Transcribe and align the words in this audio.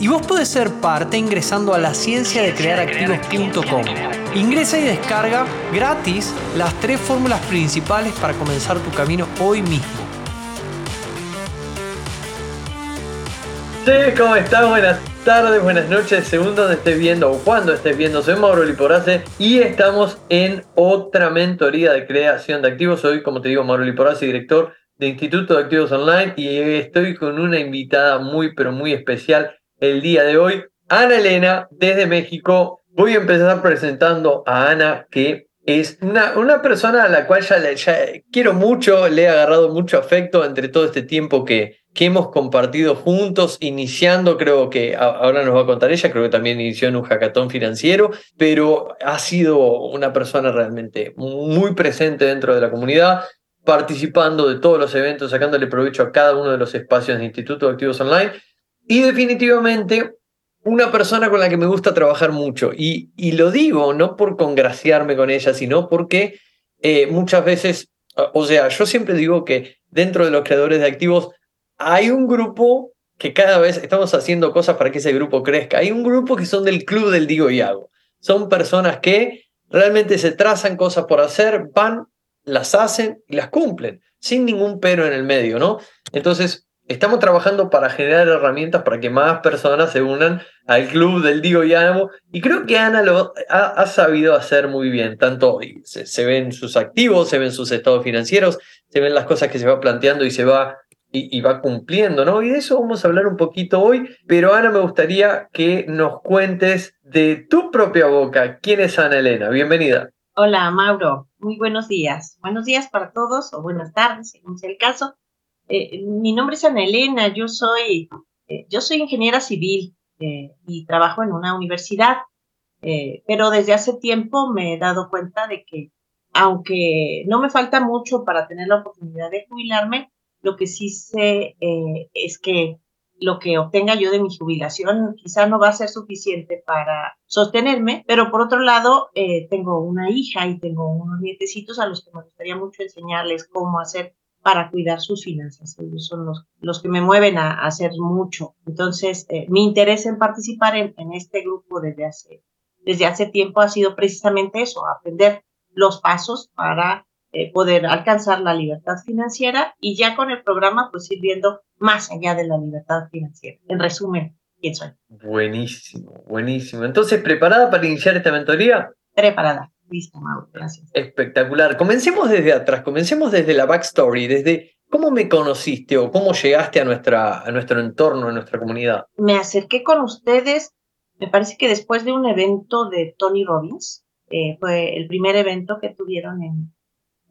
y 0.00 0.08
vos 0.08 0.24
podés 0.26 0.48
ser 0.48 0.70
parte 0.80 1.16
ingresando 1.16 1.74
a 1.74 1.78
la 1.78 1.94
ciencia 1.94 2.42
de 2.42 2.54
crear 2.54 2.78
activos.com. 2.80 3.84
Ingresa 4.34 4.78
y 4.78 4.84
descarga 4.84 5.46
gratis 5.74 6.34
las 6.56 6.72
tres 6.80 7.00
fórmulas 7.00 7.40
principales 7.46 8.12
para 8.20 8.34
comenzar 8.34 8.78
tu 8.78 8.90
camino 8.90 9.26
hoy 9.40 9.62
mismo. 9.62 10.08
¿cómo 14.18 14.36
estás? 14.36 14.68
Buenas 14.68 15.00
tardes, 15.24 15.62
buenas 15.62 15.88
noches, 15.88 16.26
según 16.26 16.54
donde 16.54 16.74
estés 16.74 16.98
viendo 16.98 17.30
o 17.30 17.38
cuando 17.38 17.72
estés 17.72 17.96
viendo. 17.96 18.22
Soy 18.22 18.36
Mauro 18.36 18.64
Liporace 18.64 19.22
y 19.38 19.60
estamos 19.60 20.18
en 20.28 20.62
otra 20.74 21.30
mentoría 21.30 21.92
de 21.92 22.06
creación 22.06 22.60
de 22.60 22.68
activos. 22.68 23.00
Soy, 23.00 23.22
como 23.22 23.40
te 23.40 23.48
digo, 23.48 23.64
Mauro 23.64 23.84
Liporace, 23.84 24.26
director 24.26 24.74
de 24.98 25.08
Instituto 25.08 25.54
de 25.54 25.62
Activos 25.62 25.90
Online 25.92 26.34
y 26.36 26.58
estoy 26.58 27.14
con 27.14 27.40
una 27.40 27.58
invitada 27.58 28.18
muy 28.18 28.54
pero 28.54 28.72
muy 28.72 28.92
especial 28.92 29.57
el 29.80 30.00
día 30.00 30.24
de 30.24 30.36
hoy, 30.38 30.64
Ana 30.88 31.16
Elena 31.16 31.68
desde 31.70 32.06
México. 32.06 32.80
Voy 32.90 33.14
a 33.14 33.18
empezar 33.18 33.62
presentando 33.62 34.42
a 34.46 34.70
Ana 34.70 35.06
que 35.10 35.48
es 35.66 35.98
una, 36.00 36.38
una 36.38 36.62
persona 36.62 37.04
a 37.04 37.08
la 37.08 37.26
cual 37.26 37.42
ya, 37.42 37.58
quiero 38.32 38.54
mucho, 38.54 39.06
le 39.08 39.24
he 39.24 39.28
agarrado 39.28 39.68
mucho 39.68 39.98
afecto 39.98 40.44
entre 40.44 40.68
todo 40.68 40.86
este 40.86 41.02
tiempo 41.02 41.44
que, 41.44 41.80
que 41.92 42.06
hemos 42.06 42.30
compartido 42.30 42.94
juntos, 42.94 43.58
iniciando, 43.60 44.38
creo 44.38 44.70
que 44.70 44.96
ahora 44.96 45.44
nos 45.44 45.54
va 45.54 45.62
a 45.62 45.66
contar 45.66 45.92
ella, 45.92 46.10
creo 46.10 46.22
que 46.22 46.30
también 46.30 46.58
inició 46.58 46.88
en 46.88 46.96
un 46.96 47.02
hackathon 47.02 47.50
financiero, 47.50 48.10
pero 48.38 48.96
ha 49.04 49.18
sido 49.18 49.58
una 49.58 50.14
persona 50.14 50.50
realmente 50.52 51.12
muy 51.18 51.74
presente 51.74 52.24
dentro 52.24 52.54
de 52.54 52.62
la 52.62 52.70
comunidad 52.70 53.24
participando 53.62 54.48
de 54.48 54.60
todos 54.60 54.78
los 54.78 54.94
eventos, 54.94 55.30
sacándole 55.30 55.66
provecho 55.66 56.02
a 56.02 56.12
cada 56.12 56.34
uno 56.34 56.50
de 56.50 56.56
los 56.56 56.74
espacios 56.74 57.18
de 57.18 57.26
Instituto 57.26 57.66
de 57.66 57.72
Activos 57.72 58.00
Online 58.00 58.32
y 58.88 59.02
definitivamente 59.02 60.14
una 60.64 60.90
persona 60.90 61.30
con 61.30 61.40
la 61.40 61.48
que 61.48 61.56
me 61.56 61.66
gusta 61.66 61.94
trabajar 61.94 62.32
mucho. 62.32 62.72
Y, 62.76 63.10
y 63.16 63.32
lo 63.32 63.50
digo 63.50 63.94
no 63.94 64.16
por 64.16 64.36
congraciarme 64.36 65.16
con 65.16 65.30
ella, 65.30 65.54
sino 65.54 65.88
porque 65.88 66.40
eh, 66.80 67.06
muchas 67.06 67.44
veces, 67.44 67.90
o 68.34 68.44
sea, 68.44 68.68
yo 68.68 68.86
siempre 68.86 69.14
digo 69.14 69.44
que 69.44 69.76
dentro 69.88 70.24
de 70.24 70.30
los 70.30 70.42
creadores 70.42 70.80
de 70.80 70.86
activos 70.86 71.30
hay 71.76 72.10
un 72.10 72.26
grupo 72.26 72.92
que 73.18 73.32
cada 73.32 73.58
vez 73.58 73.78
estamos 73.78 74.14
haciendo 74.14 74.52
cosas 74.52 74.76
para 74.76 74.90
que 74.90 74.98
ese 74.98 75.12
grupo 75.12 75.42
crezca. 75.42 75.78
Hay 75.78 75.90
un 75.90 76.02
grupo 76.02 76.36
que 76.36 76.46
son 76.46 76.64
del 76.64 76.84
club 76.84 77.10
del 77.10 77.26
digo 77.26 77.50
y 77.50 77.60
hago. 77.60 77.90
Son 78.20 78.48
personas 78.48 78.98
que 79.00 79.44
realmente 79.68 80.18
se 80.18 80.32
trazan 80.32 80.76
cosas 80.76 81.06
por 81.06 81.20
hacer, 81.20 81.68
van 81.74 82.06
las 82.44 82.74
hacen 82.74 83.22
y 83.26 83.36
las 83.36 83.50
cumplen, 83.50 84.00
sin 84.20 84.44
ningún 84.44 84.80
pero 84.80 85.06
en 85.06 85.12
el 85.12 85.24
medio, 85.24 85.58
¿no? 85.58 85.78
Entonces, 86.12 86.67
estamos 86.88 87.18
trabajando 87.18 87.70
para 87.70 87.90
generar 87.90 88.26
herramientas 88.26 88.82
para 88.82 88.98
que 88.98 89.10
más 89.10 89.40
personas 89.40 89.92
se 89.92 90.02
unan 90.02 90.42
al 90.66 90.88
club 90.88 91.22
del 91.22 91.40
Digo 91.40 91.62
y 91.62 91.74
Amo. 91.74 92.10
Y 92.32 92.40
creo 92.40 92.66
que 92.66 92.78
Ana 92.78 93.02
lo 93.02 93.32
ha, 93.48 93.86
sabido 93.86 94.34
hacer 94.34 94.68
muy 94.68 94.90
bien. 94.90 95.18
Tanto 95.18 95.58
se, 95.84 96.24
ven 96.24 96.52
sus 96.52 96.76
activos, 96.76 97.28
se 97.28 97.38
ven 97.38 97.52
sus 97.52 97.70
estados 97.70 98.02
financieros, 98.02 98.58
se 98.88 99.00
ven 99.00 99.14
las 99.14 99.24
cosas 99.24 99.48
que 99.48 99.58
se 99.58 99.66
va 99.66 99.80
planteando 99.80 100.24
y 100.24 100.30
se 100.30 100.44
va 100.44 100.78
y, 101.10 101.36
y, 101.36 101.40
va 101.40 101.62
cumpliendo, 101.62 102.26
¿no? 102.26 102.42
Y 102.42 102.50
de 102.50 102.58
eso 102.58 102.78
vamos 102.78 103.02
a 103.02 103.08
hablar 103.08 103.26
un 103.26 103.36
poquito 103.36 103.80
hoy. 103.80 104.14
Pero 104.26 104.54
Ana, 104.54 104.70
me 104.70 104.80
gustaría 104.80 105.48
que 105.52 105.86
nos 105.88 106.20
cuentes 106.20 106.94
de 107.02 107.46
tu 107.48 107.70
propia 107.70 108.06
boca. 108.06 108.58
¿Quién 108.58 108.80
es 108.80 108.98
Ana 108.98 109.18
Elena? 109.18 109.48
Bienvenida. 109.48 110.10
Hola, 110.34 110.70
Mauro. 110.70 111.28
Muy 111.38 111.56
buenos 111.56 111.88
días. 111.88 112.36
Buenos 112.40 112.64
días 112.64 112.88
para 112.90 113.12
todos 113.12 113.52
o 113.54 113.62
buenas 113.62 113.92
tardes, 113.92 114.30
según 114.30 114.58
sea 114.58 114.70
el 114.70 114.76
caso. 114.76 115.14
Eh, 115.68 116.02
mi 116.04 116.32
nombre 116.32 116.56
es 116.56 116.64
Ana 116.64 116.84
Elena. 116.84 117.28
Yo 117.28 117.48
soy, 117.48 118.08
eh, 118.48 118.66
yo 118.68 118.80
soy 118.80 118.98
ingeniera 119.02 119.40
civil 119.40 119.96
eh, 120.18 120.54
y 120.66 120.86
trabajo 120.86 121.22
en 121.22 121.32
una 121.32 121.56
universidad. 121.56 122.18
pero 123.26 123.50
desde 123.50 123.74
hace 123.74 123.94
tiempo 123.94 124.52
me 124.52 124.74
he 124.74 124.78
dado 124.78 125.10
cuenta 125.10 125.48
de 125.48 125.64
que, 125.64 125.90
aunque 126.32 127.24
no 127.26 127.40
me 127.40 127.50
falta 127.50 127.80
mucho 127.80 128.24
para 128.24 128.46
tener 128.46 128.68
la 128.68 128.76
oportunidad 128.80 129.30
de 129.30 129.46
jubilarme, 129.48 130.12
lo 130.42 130.56
que 130.56 130.66
sí 130.66 130.90
sé 130.90 131.56
es 132.14 132.38
que 132.38 132.78
lo 133.20 133.38
que 133.38 133.58
obtenga 133.58 133.94
yo 133.94 134.10
de 134.10 134.20
mi 134.20 134.28
jubilación 134.36 135.14
quizá 135.16 135.46
no 135.46 135.58
va 135.58 135.68
a 135.68 135.72
ser 135.72 135.88
suficiente 135.88 136.62
para 136.64 137.16
sostenerme, 137.26 138.04
pero 138.06 138.30
por 138.30 138.40
otro 138.40 138.60
lado, 138.60 139.10
eh, 139.14 139.48
tengo 139.48 139.80
una 139.80 140.10
hija 140.10 140.46
y 140.46 140.58
tengo 140.58 140.88
unos 140.88 141.20
nietecitos 141.20 141.78
a 141.78 141.86
los 141.86 142.04
que 142.04 142.10
me 142.12 142.22
gustaría 142.22 142.56
mucho 142.56 142.82
enseñarles 142.82 143.48
cómo 143.48 143.80
hacer 143.80 144.14
para 144.48 144.70
cuidar 144.70 145.02
sus 145.02 145.24
finanzas. 145.24 145.76
Ellos 145.78 146.06
son 146.06 146.24
los, 146.24 146.46
los 146.58 146.80
que 146.80 146.88
me 146.88 147.02
mueven 147.02 147.36
a, 147.36 147.66
hacer 147.66 147.90
mucho. 147.98 148.54
Entonces, 148.66 149.26
eh, 149.28 149.44
mi 149.50 149.62
interés 149.62 150.06
en 150.06 150.16
participar 150.16 150.74
en, 150.74 150.94
en, 150.96 151.12
este 151.12 151.42
grupo 151.42 151.82
desde 151.82 152.06
hace, 152.06 152.42
desde 152.82 153.04
hace 153.04 153.26
tiempo 153.26 153.60
ha 153.60 153.68
sido 153.68 153.94
precisamente 153.94 154.62
eso, 154.62 154.86
aprender 154.86 155.44
los 155.74 156.00
pasos 156.00 156.50
para 156.54 157.06
eh, 157.30 157.52
poder 157.52 157.84
alcanzar 157.84 158.40
la 158.40 158.54
libertad 158.54 158.94
financiera 159.04 159.74
y 159.82 159.98
ya 159.98 160.16
con 160.16 160.30
el 160.30 160.42
programa 160.42 160.88
pues 160.90 161.10
ir 161.10 161.20
viendo 161.20 161.60
más 161.76 162.10
allá 162.10 162.34
de 162.34 162.46
la 162.46 162.56
libertad 162.56 163.02
financiera. 163.10 163.58
En 163.68 163.78
resumen, 163.78 164.38
¿quién 164.62 164.74
soy? 164.74 164.88
Buenísimo, 165.08 166.24
buenísimo. 166.26 166.86
Entonces, 166.86 167.20
¿preparada 167.20 167.70
para 167.70 167.86
iniciar 167.86 168.16
esta 168.16 168.32
mentoría? 168.32 168.92
Preparada. 169.14 169.70
Listo, 169.90 170.20
Mauro, 170.20 170.48
gracias. 170.52 170.90
Espectacular. 170.92 171.76
Comencemos 171.76 172.28
desde 172.28 172.52
atrás, 172.52 172.82
comencemos 172.82 173.32
desde 173.32 173.54
la 173.54 173.66
backstory, 173.66 174.26
desde 174.26 174.72
cómo 174.90 175.10
me 175.10 175.28
conociste 175.28 175.96
o 175.96 176.10
cómo 176.10 176.32
llegaste 176.32 176.80
a, 176.80 176.84
nuestra, 176.84 177.40
a 177.40 177.50
nuestro 177.50 177.80
entorno, 177.80 178.28
a 178.28 178.32
nuestra 178.32 178.58
comunidad. 178.58 179.06
Me 179.16 179.36
acerqué 179.36 179.82
con 179.82 180.00
ustedes, 180.00 180.74
me 181.18 181.28
parece 181.28 181.56
que 181.56 181.68
después 181.68 182.04
de 182.04 182.12
un 182.12 182.26
evento 182.26 182.88
de 182.88 183.14
Tony 183.18 183.44
Robbins, 183.44 184.04
eh, 184.30 184.56
fue 184.60 184.96
el 184.96 185.06
primer 185.06 185.36
evento 185.36 185.78
que 185.80 185.94
tuvieron 185.94 186.42
en, 186.42 186.74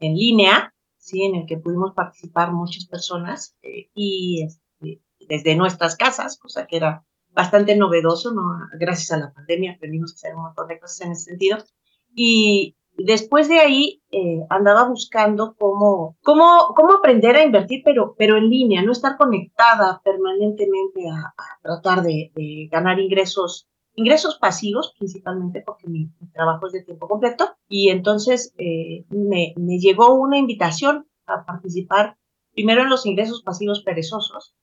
en 0.00 0.14
línea, 0.14 0.74
¿sí? 0.96 1.22
en 1.24 1.36
el 1.36 1.46
que 1.46 1.58
pudimos 1.58 1.94
participar 1.94 2.52
muchas 2.52 2.86
personas 2.86 3.56
eh, 3.62 3.88
y 3.94 4.44
este, 4.44 5.00
desde 5.28 5.54
nuestras 5.54 5.96
casas, 5.96 6.38
cosa 6.38 6.66
que 6.66 6.76
era 6.76 7.04
bastante 7.30 7.76
novedoso, 7.76 8.32
¿no? 8.32 8.42
gracias 8.80 9.12
a 9.12 9.18
la 9.18 9.32
pandemia 9.32 9.74
aprendimos 9.74 10.12
a 10.12 10.14
hacer 10.14 10.34
un 10.34 10.42
montón 10.42 10.66
de 10.66 10.80
cosas 10.80 11.02
en 11.02 11.12
ese 11.12 11.30
sentido. 11.30 11.58
Y 12.20 12.74
después 12.96 13.48
de 13.48 13.60
ahí 13.60 14.02
eh, 14.10 14.44
andaba 14.50 14.88
buscando 14.88 15.54
cómo, 15.56 16.16
cómo, 16.24 16.74
cómo 16.74 16.94
aprender 16.94 17.36
a 17.36 17.44
invertir, 17.44 17.82
pero, 17.84 18.16
pero 18.18 18.36
en 18.36 18.50
línea, 18.50 18.82
no 18.82 18.90
estar 18.90 19.16
conectada 19.16 20.02
permanentemente 20.02 21.08
a, 21.08 21.32
tratar 21.62 22.02
de, 22.02 22.32
ganar 22.72 22.98
ingresos 22.98 23.68
ingresos 23.94 24.36
pasivos 24.38 24.94
principalmente 24.96 25.62
porque 25.64 25.88
mi, 25.88 26.10
trabajo 26.32 26.66
es 26.66 26.72
de 26.72 26.82
tiempo 26.82 27.06
completo. 27.06 27.56
Y 27.68 27.90
entonces 27.90 28.52
eh, 28.58 29.04
me, 29.10 29.54
me, 29.56 29.78
llegó 29.78 30.14
una 30.14 30.38
invitación 30.38 31.06
a 31.26 31.44
participar 31.44 32.16
primero 32.52 32.82
en 32.82 32.90
los 32.90 33.06
ingresos 33.06 33.42
pasivos 33.42 33.82
perezosos 33.82 34.56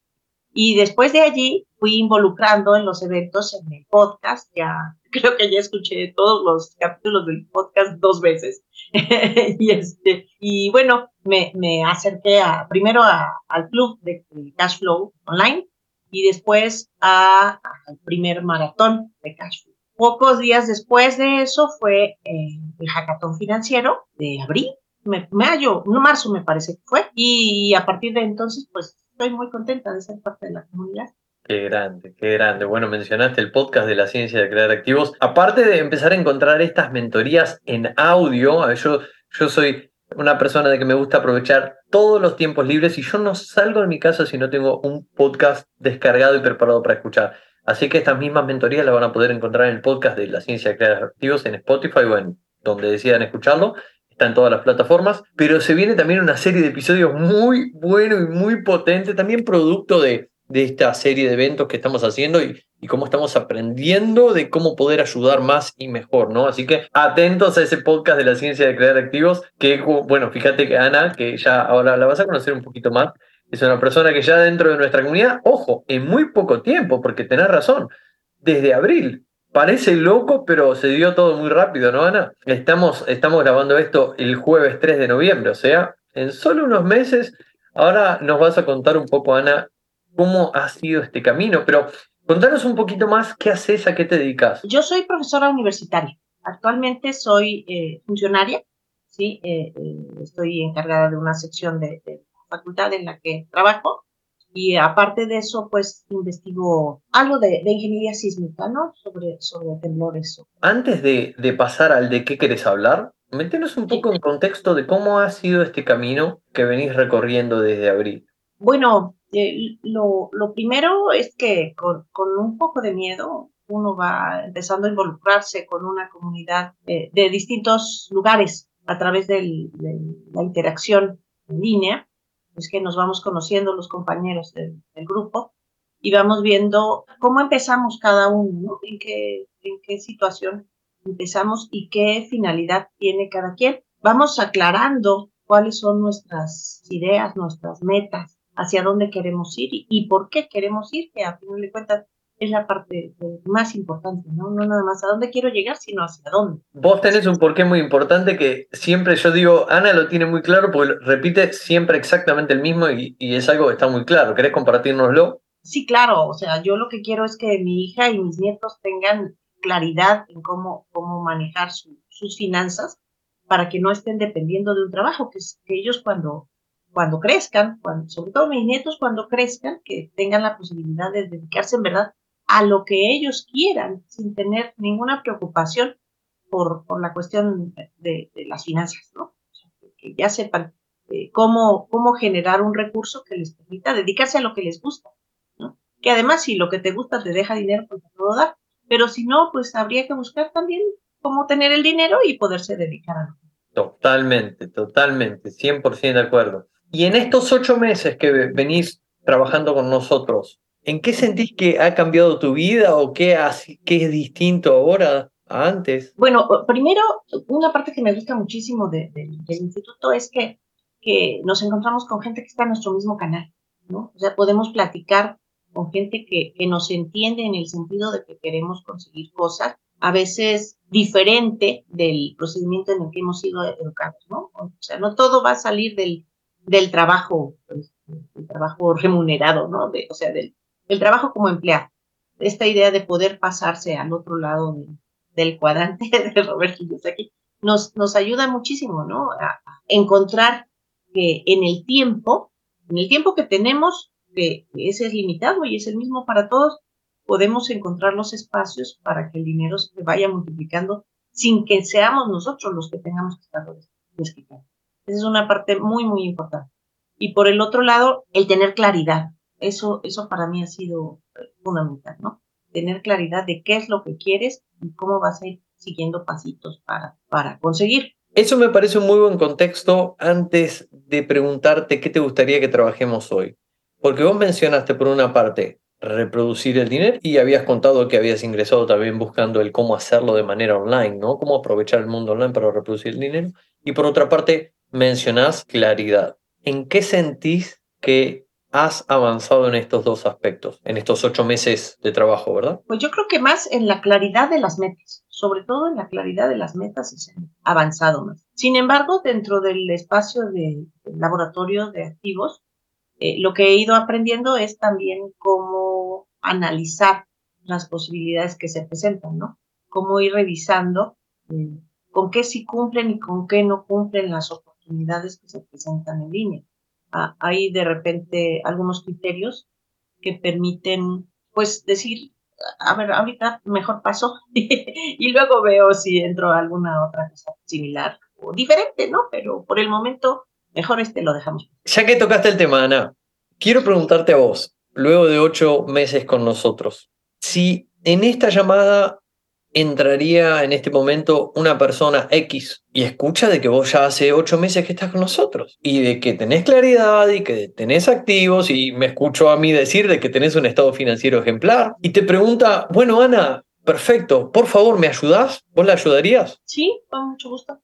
y 0.58 0.76
después 0.76 1.12
de 1.12 1.20
allí 1.20 1.68
fui 1.80 1.98
involucrando 1.98 2.78
en 2.78 2.86
los 2.86 3.04
eventos 3.04 3.54
en 3.54 3.74
el 3.74 3.86
podcast, 3.90 4.50
ya 4.56 4.96
creo 5.12 5.36
que 5.36 5.52
ya 5.52 5.60
escuché 5.60 6.14
todos 6.16 6.44
los 6.46 6.76
capítulos 6.80 7.26
del 7.26 7.46
podcast 7.52 8.00
dos 8.00 8.22
veces. 8.22 8.64
Y, 9.60 9.72
este, 9.72 10.30
y 10.40 10.70
bueno, 10.72 11.10
me, 11.24 11.52
me 11.56 11.84
acerqué 11.84 12.40
a, 12.40 12.68
primero 12.70 13.02
al 13.04 13.70
club 13.70 14.00
de 14.02 14.26
Cash 14.56 14.80
Flow 14.80 15.14
Online 15.26 15.68
y 16.10 16.24
después 16.26 16.90
al 17.02 17.60
primer 18.06 18.42
maratón 18.42 19.14
de 19.22 19.36
Cash 19.36 19.64
Pocos 19.98 20.40
días 20.40 20.68
después 20.68 21.18
de 21.18 21.42
eso 21.42 21.70
fue 21.80 22.18
eh, 22.24 22.60
el 22.80 22.90
hackathon 22.90 23.38
financiero 23.38 24.04
de 24.16 24.42
abril, 24.42 24.72
mayo, 25.32 25.84
no 25.86 26.02
marzo 26.02 26.32
me 26.32 26.44
parece 26.44 26.76
que 26.76 26.82
fue, 26.86 27.06
y 27.14 27.74
a 27.76 27.86
partir 27.86 28.14
de 28.14 28.22
entonces 28.22 28.70
pues 28.74 28.98
estoy 29.18 29.30
muy 29.30 29.50
contenta 29.50 29.94
de 29.94 30.02
ser 30.02 30.20
parte 30.22 30.48
de 30.48 30.54
la 30.54 30.66
comunidad. 30.66 31.06
Qué 31.44 31.64
grande, 31.64 32.14
qué 32.18 32.34
grande. 32.34 32.66
Bueno, 32.66 32.90
mencionaste 32.90 33.40
el 33.40 33.52
podcast 33.52 33.88
de 33.88 33.96
la 33.96 34.08
ciencia 34.08 34.42
de 34.42 34.50
crear 34.50 34.72
activos. 34.72 35.14
Aparte 35.20 35.64
de 35.64 35.78
empezar 35.78 36.12
a 36.12 36.16
encontrar 36.16 36.62
estas 36.62 36.92
mentorías 36.92 37.62
en 37.66 37.94
audio, 37.96 38.74
yo, 38.74 39.02
yo 39.32 39.48
soy 39.48 39.92
una 40.18 40.38
persona 40.38 40.70
de 40.70 40.80
que 40.80 40.86
me 40.86 40.96
gusta 40.96 41.18
aprovechar 41.18 41.78
todos 41.90 42.22
los 42.22 42.36
tiempos 42.36 42.68
libres 42.68 42.98
y 42.98 43.04
yo 43.04 43.18
no 43.20 43.36
salgo 43.36 43.82
de 43.82 43.88
mi 43.88 44.00
casa 44.00 44.26
si 44.26 44.38
no 44.38 44.50
tengo 44.50 44.82
un 44.82 45.08
podcast 45.16 45.68
descargado 45.78 46.36
y 46.36 46.42
preparado 46.42 46.82
para 46.82 46.96
escuchar. 46.96 47.36
Así 47.64 47.88
que 47.90 48.00
estas 48.00 48.18
mismas 48.18 48.46
mentorías 48.46 48.86
las 48.86 48.94
van 48.94 49.04
a 49.04 49.14
poder 49.14 49.32
encontrar 49.32 49.70
en 49.70 49.76
el 49.76 49.82
podcast 49.82 50.18
de 50.18 50.28
la 50.28 50.42
ciencia 50.42 50.72
de 50.72 50.78
crear 50.78 51.04
activos 51.04 51.46
en 51.46 51.56
Spotify 51.56 52.00
o 52.00 52.18
en 52.18 52.38
donde 52.64 52.92
decidan 52.92 53.22
escucharlo. 53.22 53.76
Está 54.16 54.28
en 54.28 54.34
todas 54.34 54.50
las 54.50 54.62
plataformas. 54.62 55.24
Pero 55.36 55.60
se 55.60 55.74
viene 55.74 55.96
también 55.96 56.22
una 56.22 56.38
serie 56.38 56.62
de 56.62 56.70
episodios 56.70 57.14
muy 57.14 57.72
bueno 57.74 58.18
y 58.18 58.28
muy 58.28 58.64
potente, 58.64 59.14
también 59.14 59.44
producto 59.44 60.00
de, 60.00 60.30
de 60.48 60.64
esta 60.64 60.94
serie 60.94 61.28
de 61.28 61.34
eventos 61.34 61.68
que 61.68 61.76
estamos 61.76 62.02
haciendo 62.06 62.42
y, 62.42 62.64
y 62.80 62.88
cómo 62.88 63.04
estamos 63.04 63.36
aprendiendo 63.36 64.34
de 64.34 64.50
cómo 64.50 64.78
poder 64.78 65.02
ayudar 65.02 65.42
más 65.42 65.74
y 65.78 65.90
mejor, 65.90 66.32
¿no? 66.32 66.48
Así 66.48 66.66
que 66.66 66.88
atentos 66.94 67.58
a 67.58 67.64
ese 67.64 67.80
podcast 67.80 68.18
de 68.18 68.24
la 68.24 68.36
ciencia 68.36 68.66
de 68.66 68.76
crear 68.78 68.98
activos, 68.98 69.42
que 69.60 69.82
bueno, 69.82 70.32
fíjate 70.32 70.66
que 70.66 70.78
Ana, 70.78 71.12
que 71.12 71.36
ya 71.36 71.62
ahora 71.62 71.98
la 71.98 72.06
vas 72.06 72.22
a 72.22 72.26
conocer 72.26 72.54
un 72.54 72.62
poquito 72.62 72.92
más, 72.92 73.10
es 73.52 73.62
una 73.62 73.80
persona 73.80 74.14
que 74.14 74.22
ya 74.22 74.38
dentro 74.38 74.72
de 74.72 74.78
nuestra 74.78 75.02
comunidad, 75.02 75.40
ojo, 75.44 75.84
en 75.88 76.08
muy 76.08 76.32
poco 76.32 76.62
tiempo, 76.62 77.02
porque 77.02 77.26
tenés 77.26 77.48
razón, 77.48 77.90
desde 78.40 78.74
abril. 78.74 79.26
Parece 79.56 79.96
loco, 79.96 80.44
pero 80.44 80.76
se 80.76 80.90
dio 80.90 81.16
todo 81.16 81.38
muy 81.38 81.48
rápido, 81.48 81.90
¿no, 81.90 82.02
Ana? 82.02 82.34
Estamos, 82.46 83.06
estamos 83.08 83.42
grabando 83.42 83.78
esto 83.78 84.14
el 84.18 84.36
jueves 84.36 84.82
3 84.82 85.00
de 85.00 85.08
noviembre, 85.08 85.52
o 85.52 85.56
sea, 85.56 85.96
en 86.14 86.34
solo 86.34 86.66
unos 86.66 86.84
meses. 86.84 87.34
Ahora 87.74 88.20
nos 88.22 88.38
vas 88.38 88.58
a 88.58 88.66
contar 88.66 88.98
un 88.98 89.06
poco, 89.06 89.34
Ana, 89.34 89.70
cómo 90.14 90.52
ha 90.54 90.68
sido 90.68 91.02
este 91.02 91.22
camino, 91.22 91.64
pero 91.66 91.88
contanos 92.28 92.66
un 92.66 92.76
poquito 92.76 93.08
más 93.08 93.34
qué 93.38 93.50
haces, 93.52 93.88
a 93.88 93.96
qué 93.96 94.04
te 94.04 94.18
dedicas. 94.18 94.60
Yo 94.64 94.82
soy 94.82 95.04
profesora 95.04 95.48
universitaria. 95.48 96.18
Actualmente 96.44 97.14
soy 97.14 97.64
eh, 97.70 98.02
funcionaria, 98.06 98.62
¿sí? 99.08 99.40
Eh, 99.42 99.72
eh, 99.74 100.22
estoy 100.22 100.64
encargada 100.64 101.10
de 101.10 101.16
una 101.16 101.34
sección 101.34 101.80
de, 101.80 102.02
de 102.06 102.26
facultad 102.50 102.92
en 102.92 103.06
la 103.06 103.20
que 103.22 103.48
trabajo. 103.50 104.04
Y 104.58 104.78
aparte 104.78 105.26
de 105.28 105.40
eso, 105.40 105.68
pues 105.70 106.06
investigo 106.10 107.04
algo 107.12 107.40
de, 107.40 107.62
de 107.66 107.72
ingeniería 107.74 108.14
sísmica, 108.14 108.70
¿no? 108.70 108.94
Sobre, 108.96 109.36
sobre 109.42 109.78
temblores. 109.82 110.42
Antes 110.62 111.04
de, 111.04 111.36
de 111.38 111.52
pasar 111.52 111.92
al 111.92 112.10
de 112.10 112.24
qué 112.24 112.38
querés 112.38 112.66
hablar, 112.66 113.12
métenos 113.32 113.76
un 113.76 113.88
poco 113.88 114.14
en 114.14 114.22
contexto 114.22 114.74
de 114.74 114.88
cómo 114.88 115.20
ha 115.20 115.30
sido 115.30 115.62
este 115.62 115.84
camino 115.84 116.40
que 116.54 116.64
venís 116.64 116.96
recorriendo 116.96 117.60
desde 117.60 117.90
abril. 117.90 118.28
Bueno, 118.58 119.18
eh, 119.34 119.78
lo, 119.84 120.30
lo, 120.32 120.54
primero 120.54 121.12
es 121.12 121.36
que 121.36 121.74
con, 121.76 122.06
con, 122.14 122.30
un 122.40 122.58
poco 122.58 122.80
de 122.80 122.94
miedo 122.94 123.50
uno 123.68 123.98
va 123.98 124.46
empezando 124.46 124.88
a 124.88 124.92
involucrarse 124.92 125.66
con 125.66 125.84
una 125.84 126.08
comunidad 126.08 126.76
de, 126.86 127.10
de 127.12 127.30
distintos 127.30 128.08
lugares 128.10 128.70
a 128.86 128.98
través 128.98 129.28
de 129.28 129.70
la 130.32 130.44
interacción 130.44 131.20
en 131.50 131.60
línea 131.60 132.08
es 132.56 132.70
que 132.70 132.82
nos 132.82 132.96
vamos 132.96 133.22
conociendo 133.22 133.74
los 133.76 133.88
compañeros 133.88 134.54
del, 134.54 134.82
grupo 134.96 135.54
y 136.02 136.12
vamos 136.12 136.42
viendo 136.42 137.06
cómo 137.20 137.42
empezamos 137.42 138.00
cada 138.00 138.30
uno, 138.30 138.60
¿no? 138.62 138.80
en, 138.84 139.00
qué, 139.00 140.00
situación 140.00 140.70
empezamos 141.04 141.68
y 141.72 141.90
qué 141.90 142.28
finalidad 142.30 142.90
tiene 142.98 143.30
cada 143.30 143.56
quien. 143.56 143.82
Vamos 144.02 144.40
aclarando 144.40 145.32
cuáles 145.46 145.80
son 145.80 146.02
nuestras 146.02 146.82
ideas, 146.90 147.36
nuestras 147.36 147.84
metas, 147.84 148.38
hacia 148.56 148.84
dónde 148.84 149.10
queremos 149.10 149.58
ir 149.58 149.74
y, 149.74 149.86
y 149.90 150.08
por 150.08 150.30
qué 150.30 150.48
queremos 150.48 150.94
ir, 150.94 151.12
que 151.12 151.24
a 151.24 151.38
final 151.38 151.62
de 151.62 151.72
cuentas 151.72 152.06
es 152.38 152.50
la 152.50 152.68
parte 152.68 153.14
más 153.46 153.76
importante, 153.76 154.30
¿no? 154.34 154.50
No 154.50 154.66
nada 154.66 154.84
más 154.84 155.04
a 155.04 155.08
dónde 155.08 155.30
quiero 155.30 155.50
llegar, 155.50 155.78
sino 155.78 156.04
hacia 156.04 156.30
dónde. 156.30 156.62
Vos 156.74 157.02
tenés 157.02 157.26
un 157.28 157.38
porqué 157.38 157.64
muy 157.64 157.80
importante 157.80 158.38
que 158.38 158.68
siempre 158.72 159.16
yo 159.16 159.32
digo, 159.32 159.66
Ana 159.70 159.94
lo 159.94 160.08
tiene 160.08 160.26
muy 160.26 160.42
claro 160.42 160.72
porque 160.72 160.96
repite 161.02 161.54
siempre 161.54 161.98
exactamente 161.98 162.54
el 162.54 162.62
mismo 162.62 162.90
y, 162.90 163.16
y 163.20 163.36
es 163.36 163.48
algo 163.48 163.68
que 163.68 163.74
está 163.74 163.88
muy 163.88 164.06
claro. 164.06 164.36
¿Querés 164.36 164.52
compartirnoslo? 164.52 165.42
Sí, 165.64 165.86
claro. 165.86 166.28
O 166.28 166.34
sea, 166.34 166.62
yo 166.62 166.76
lo 166.76 166.90
que 166.90 167.02
quiero 167.02 167.26
es 167.26 167.38
que 167.38 167.60
mi 167.60 167.86
hija 167.86 168.10
y 168.10 168.20
mis 168.20 168.38
nietos 168.38 168.80
tengan 168.82 169.36
claridad 169.62 170.26
en 170.28 170.42
cómo, 170.42 170.88
cómo 170.92 171.24
manejar 171.24 171.72
su, 171.72 171.98
sus 172.10 172.38
finanzas 172.38 173.00
para 173.48 173.70
que 173.70 173.80
no 173.80 173.92
estén 173.92 174.18
dependiendo 174.18 174.76
de 174.76 174.84
un 174.84 174.92
trabajo, 174.92 175.30
que, 175.30 175.40
que 175.66 175.80
ellos 175.80 176.02
cuando, 176.04 176.50
cuando 176.92 177.20
crezcan, 177.20 177.80
cuando, 177.82 178.10
sobre 178.10 178.32
todo 178.32 178.48
mis 178.48 178.66
nietos 178.66 178.98
cuando 179.00 179.28
crezcan, 179.28 179.82
que 179.84 180.12
tengan 180.16 180.44
la 180.44 180.58
posibilidad 180.58 181.12
de 181.12 181.28
dedicarse 181.30 181.78
en 181.78 181.84
verdad 181.84 182.14
a 182.48 182.64
lo 182.64 182.86
que 182.86 183.14
ellos 183.14 183.48
quieran 183.52 184.04
sin 184.08 184.36
tener 184.36 184.74
ninguna 184.78 185.24
preocupación 185.24 185.98
por, 186.50 186.86
por 186.86 187.02
la 187.02 187.14
cuestión 187.14 187.74
de, 187.98 188.32
las 188.48 188.66
finanzas, 188.66 189.12
¿no? 189.16 189.36
Que 189.98 190.14
ya 190.16 190.30
sepan 190.30 190.74
eh, 191.10 191.32
cómo, 191.32 191.88
cómo 191.90 192.14
generar 192.14 192.62
un 192.62 192.74
recurso 192.74 193.24
que 193.24 193.36
les 193.36 193.56
permita 193.56 193.94
dedicarse 193.94 194.38
a 194.38 194.42
lo 194.42 194.54
que 194.54 194.62
les 194.62 194.82
gusta, 194.82 195.10
¿no? 195.58 195.80
Que 196.02 196.12
además 196.12 196.44
si 196.44 196.56
lo 196.56 196.70
que 196.70 196.80
te 196.80 196.92
gusta 196.92 197.24
te 197.24 197.32
deja 197.32 197.56
dinero, 197.56 197.86
pues 197.90 198.02
te 198.04 198.10
puedo 198.16 198.36
dar, 198.36 198.56
pero 198.88 199.08
si 199.08 199.26
no, 199.26 199.50
pues 199.52 199.76
habría 199.76 200.08
que 200.08 200.14
buscar 200.14 200.52
también 200.54 200.82
cómo 201.22 201.48
tener 201.48 201.72
el 201.72 201.84
dinero 201.84 202.20
y 202.24 202.38
poderse 202.38 202.78
dedicar 202.78 203.18
a 203.18 203.30
lo 203.30 203.36
que 203.40 203.46
Totalmente, 203.76 204.70
totalmente, 204.70 205.50
100% 205.50 206.14
de 206.14 206.20
acuerdo. 206.22 206.68
Y 206.92 207.06
en 207.06 207.16
estos 207.18 207.52
ocho 207.52 207.78
meses 207.78 208.16
que 208.16 208.32
venís 208.32 209.04
trabajando 209.26 209.74
con 209.74 209.90
nosotros, 209.90 210.62
¿En 210.86 211.02
qué 211.02 211.14
sentís 211.14 211.54
que 211.58 211.80
ha 211.80 211.96
cambiado 211.96 212.38
tu 212.38 212.54
vida 212.54 212.96
o 212.96 213.12
qué, 213.12 213.36
qué 213.86 214.06
es 214.06 214.12
distinto 214.12 214.74
ahora 214.74 215.32
a 215.48 215.68
antes? 215.68 216.14
Bueno, 216.16 216.48
primero, 216.68 217.02
una 217.48 217.74
parte 217.74 217.92
que 217.92 218.04
me 218.04 218.14
gusta 218.14 218.36
muchísimo 218.36 218.88
de, 218.90 219.12
de, 219.16 219.28
del 219.48 219.62
instituto 219.62 220.12
es 220.12 220.30
que, 220.30 220.60
que 221.02 221.42
nos 221.44 221.64
encontramos 221.64 222.06
con 222.06 222.22
gente 222.22 222.42
que 222.42 222.48
está 222.48 222.64
en 222.64 222.70
nuestro 222.70 222.94
mismo 222.94 223.18
canal, 223.18 223.52
¿no? 223.88 224.12
O 224.16 224.20
sea, 224.20 224.36
podemos 224.36 224.70
platicar 224.70 225.40
con 225.74 225.92
gente 225.92 226.24
que, 226.30 226.54
que 226.56 226.68
nos 226.68 226.92
entiende 226.92 227.44
en 227.44 227.56
el 227.56 227.68
sentido 227.68 228.12
de 228.12 228.24
que 228.24 228.38
queremos 228.38 228.84
conseguir 228.84 229.32
cosas, 229.34 229.76
a 230.00 230.12
veces 230.12 230.78
diferente 230.90 231.84
del 231.88 232.36
procedimiento 232.38 232.92
en 232.92 233.02
el 233.02 233.10
que 233.12 233.22
hemos 233.22 233.40
sido 233.40 233.64
educados, 233.64 234.24
¿no? 234.30 234.52
O 234.54 234.72
sea, 234.80 235.00
no 235.00 235.16
todo 235.16 235.42
va 235.42 235.52
a 235.52 235.56
salir 235.56 235.96
del, 235.96 236.28
del 236.60 236.92
trabajo, 236.92 237.56
pues, 237.68 237.92
del 238.06 238.48
trabajo 238.48 238.94
remunerado, 238.94 239.68
¿no? 239.68 239.90
De, 239.90 240.08
o 240.12 240.14
sea, 240.14 240.32
del, 240.32 240.56
el 240.88 241.00
trabajo 241.00 241.32
como 241.34 241.50
empleado. 241.50 241.90
Esta 242.40 242.68
idea 242.68 242.92
de 242.92 243.02
poder 243.02 243.40
pasarse 243.40 243.96
al 243.96 244.12
otro 244.14 244.38
lado 244.38 244.74
de, 244.74 244.88
del 245.36 245.60
cuadrante 245.60 246.10
de 246.36 246.44
Robert 246.44 246.78
Kiyosaki 246.78 247.32
nos, 247.62 247.96
nos 247.96 248.16
ayuda 248.16 248.48
muchísimo, 248.48 249.06
¿no? 249.06 249.32
A 249.32 249.60
encontrar 249.88 250.68
que 251.14 251.44
en 251.46 251.64
el 251.64 251.86
tiempo, 251.86 252.52
en 252.90 252.98
el 252.98 253.08
tiempo 253.08 253.34
que 253.34 253.44
tenemos, 253.44 254.12
que, 254.36 254.68
ese 254.76 255.08
es 255.08 255.14
limitado 255.14 255.66
y 255.66 255.76
es 255.76 255.88
el 255.88 255.96
mismo 255.96 256.26
para 256.26 256.50
todos, 256.50 256.80
podemos 257.26 257.70
encontrar 257.70 258.14
los 258.14 258.34
espacios 258.34 259.00
para 259.04 259.32
que 259.32 259.40
el 259.40 259.46
dinero 259.46 259.78
se 259.78 260.04
vaya 260.04 260.30
multiplicando 260.30 261.06
sin 261.32 261.66
que 261.66 261.84
seamos 261.84 262.30
nosotros 262.30 262.74
los 262.74 262.90
que 262.90 263.00
tengamos 263.00 263.38
que 263.38 263.44
estarlo 263.44 263.78
desquitando. 264.12 264.66
Esa 265.06 265.18
es 265.18 265.24
una 265.24 265.48
parte 265.48 265.80
muy, 265.80 266.06
muy 266.06 266.24
importante. 266.24 266.72
Y 267.18 267.34
por 267.34 267.48
el 267.48 267.62
otro 267.62 267.82
lado, 267.82 268.26
el 268.34 268.48
tener 268.48 268.74
claridad. 268.74 269.32
Eso, 269.60 270.02
eso 270.04 270.28
para 270.30 270.48
mí 270.48 270.64
ha 270.64 270.68
sido 270.68 271.22
fundamental, 271.64 272.18
¿no? 272.20 272.42
Tener 272.72 273.02
claridad 273.02 273.46
de 273.46 273.64
qué 273.64 273.78
es 273.78 273.90
lo 273.90 274.04
que 274.04 274.18
quieres 274.18 274.64
y 274.82 274.94
cómo 274.94 275.20
vas 275.20 275.42
a 275.42 275.48
ir 275.48 275.62
siguiendo 275.76 276.26
pasitos 276.26 276.82
para, 276.86 277.18
para 277.30 277.60
conseguir. 277.60 278.16
Eso 278.34 278.58
me 278.58 278.70
parece 278.70 278.98
un 278.98 279.08
muy 279.08 279.18
buen 279.18 279.38
contexto 279.38 280.16
antes 280.20 280.90
de 280.92 281.24
preguntarte 281.24 282.02
qué 282.02 282.10
te 282.10 282.20
gustaría 282.20 282.60
que 282.60 282.68
trabajemos 282.68 283.32
hoy. 283.32 283.58
Porque 284.02 284.24
vos 284.24 284.36
mencionaste 284.36 284.94
por 284.94 285.08
una 285.08 285.32
parte 285.32 285.80
reproducir 286.02 286.78
el 286.78 286.90
dinero 286.90 287.18
y 287.22 287.38
habías 287.38 287.64
contado 287.64 288.08
que 288.08 288.18
habías 288.18 288.44
ingresado 288.44 288.86
también 288.86 289.18
buscando 289.18 289.62
el 289.62 289.72
cómo 289.72 289.96
hacerlo 289.96 290.36
de 290.36 290.44
manera 290.44 290.78
online, 290.78 291.16
¿no? 291.16 291.38
Cómo 291.38 291.56
aprovechar 291.56 292.02
el 292.02 292.08
mundo 292.08 292.34
online 292.34 292.54
para 292.54 292.72
reproducir 292.72 293.14
el 293.14 293.20
dinero. 293.20 293.50
Y 293.84 293.94
por 293.94 294.06
otra 294.06 294.30
parte, 294.30 294.74
mencionás 294.92 295.64
claridad. 295.66 296.38
¿En 296.64 296.88
qué 296.88 297.02
sentís 297.02 297.82
que 298.02 298.45
has 298.76 299.06
avanzado 299.08 299.70
en 299.70 299.76
estos 299.76 300.04
dos 300.04 300.26
aspectos, 300.26 300.82
en 300.84 300.98
estos 300.98 301.24
ocho 301.24 301.46
meses 301.46 301.98
de 302.04 302.12
trabajo, 302.12 302.54
verdad? 302.54 302.82
Pues 302.86 303.00
yo 303.00 303.10
creo 303.10 303.26
que 303.30 303.40
más 303.40 303.72
en 303.72 303.88
la 303.88 304.02
claridad 304.02 304.50
de 304.50 304.60
las 304.60 304.80
metas, 304.80 305.24
sobre 305.30 305.64
todo 305.64 305.88
en 305.88 305.96
la 305.96 306.10
claridad 306.10 306.50
de 306.50 306.58
las 306.58 306.76
metas 306.76 307.12
se 307.12 307.32
ha 307.32 307.72
avanzado 307.72 308.26
más. 308.26 308.46
Sin 308.54 308.76
embargo, 308.76 309.22
dentro 309.24 309.62
del 309.62 309.90
espacio 309.92 310.48
de, 310.52 310.88
de 311.06 311.18
laboratorio 311.18 311.92
de 311.92 312.04
activos, 312.04 312.64
eh, 313.18 313.40
lo 313.40 313.54
que 313.54 313.68
he 313.68 313.76
ido 313.76 313.96
aprendiendo 313.96 314.58
es 314.58 314.78
también 314.78 315.32
cómo 315.38 316.28
analizar 316.42 317.28
las 317.64 317.88
posibilidades 317.88 318.58
que 318.58 318.68
se 318.68 318.84
presentan, 318.84 319.38
¿no? 319.38 319.58
Cómo 319.88 320.20
ir 320.20 320.34
revisando 320.34 321.16
eh, 321.50 321.80
con 322.12 322.30
qué 322.30 322.44
sí 322.44 322.66
cumplen 322.66 323.10
y 323.10 323.20
con 323.20 323.48
qué 323.48 323.64
no 323.64 323.86
cumplen 323.86 324.32
las 324.32 324.52
oportunidades 324.52 325.40
que 325.40 325.48
se 325.48 325.62
presentan 325.62 326.24
en 326.24 326.32
línea 326.32 326.64
hay 327.40 327.72
de 327.72 327.84
repente 327.84 328.62
algunos 328.64 329.04
criterios 329.04 329.68
que 330.22 330.34
permiten, 330.34 331.28
pues, 331.52 331.86
decir, 331.86 332.32
a 332.80 332.96
ver, 332.96 333.12
ahorita 333.12 333.62
mejor 333.66 334.02
paso 334.02 334.36
y 334.54 335.32
luego 335.32 335.62
veo 335.62 335.94
si 335.94 336.20
entro 336.20 336.52
a 336.52 336.60
alguna 336.60 337.06
otra 337.06 337.30
cosa 337.30 337.54
similar 337.66 338.20
diferente, 338.54 339.10
¿no? 339.10 339.24
Pero 339.32 339.66
por 339.66 339.80
el 339.80 339.90
momento, 339.90 340.46
mejor 340.74 341.00
este 341.00 341.22
lo 341.22 341.34
dejamos. 341.34 341.70
Ya 341.86 342.06
que 342.06 342.16
tocaste 342.16 342.50
el 342.50 342.58
tema, 342.58 342.84
Ana, 342.84 343.14
quiero 343.60 343.84
preguntarte 343.84 344.34
a 344.34 344.38
vos, 344.38 344.76
luego 344.92 345.26
de 345.26 345.40
ocho 345.40 345.84
meses 345.88 346.26
con 346.26 346.46
nosotros, 346.46 347.10
si 347.40 347.90
en 348.04 348.24
esta 348.24 348.50
llamada 348.50 349.20
entraría 349.76 350.64
en 350.64 350.72
este 350.72 350.90
momento 350.90 351.52
una 351.54 351.78
persona 351.78 352.28
X 352.32 352.86
y 352.94 353.04
escucha 353.04 353.50
de 353.50 353.60
que 353.60 353.68
vos 353.68 353.92
ya 353.92 354.06
hace 354.06 354.32
ocho 354.32 354.58
meses 354.58 354.86
que 354.86 354.94
estás 354.94 355.12
con 355.12 355.20
nosotros 355.20 355.78
y 355.84 356.02
de 356.02 356.22
que 356.22 356.34
tenés 356.34 356.64
claridad 356.64 357.28
y 357.28 357.44
que 357.44 357.68
tenés 357.68 358.08
activos 358.08 358.70
y 358.72 358.94
me 358.94 359.08
escucho 359.08 359.50
a 359.50 359.58
mí 359.58 359.74
decir 359.74 360.08
de 360.08 360.22
que 360.22 360.30
tenés 360.30 360.56
un 360.56 360.66
estado 360.66 360.94
financiero 360.94 361.40
ejemplar 361.40 361.94
y 362.02 362.12
te 362.12 362.24
pregunta, 362.24 362.88
bueno 362.90 363.22
Ana, 363.22 363.66
perfecto, 363.84 364.50
por 364.50 364.68
favor, 364.68 364.98
¿me 364.98 365.08
ayudás? 365.08 365.66
¿Vos 365.74 365.86
la 365.86 365.94
ayudarías? 365.94 366.62
Sí, 366.64 367.02
con 367.10 367.32
mucho 367.32 367.50
gusto. 367.50 367.78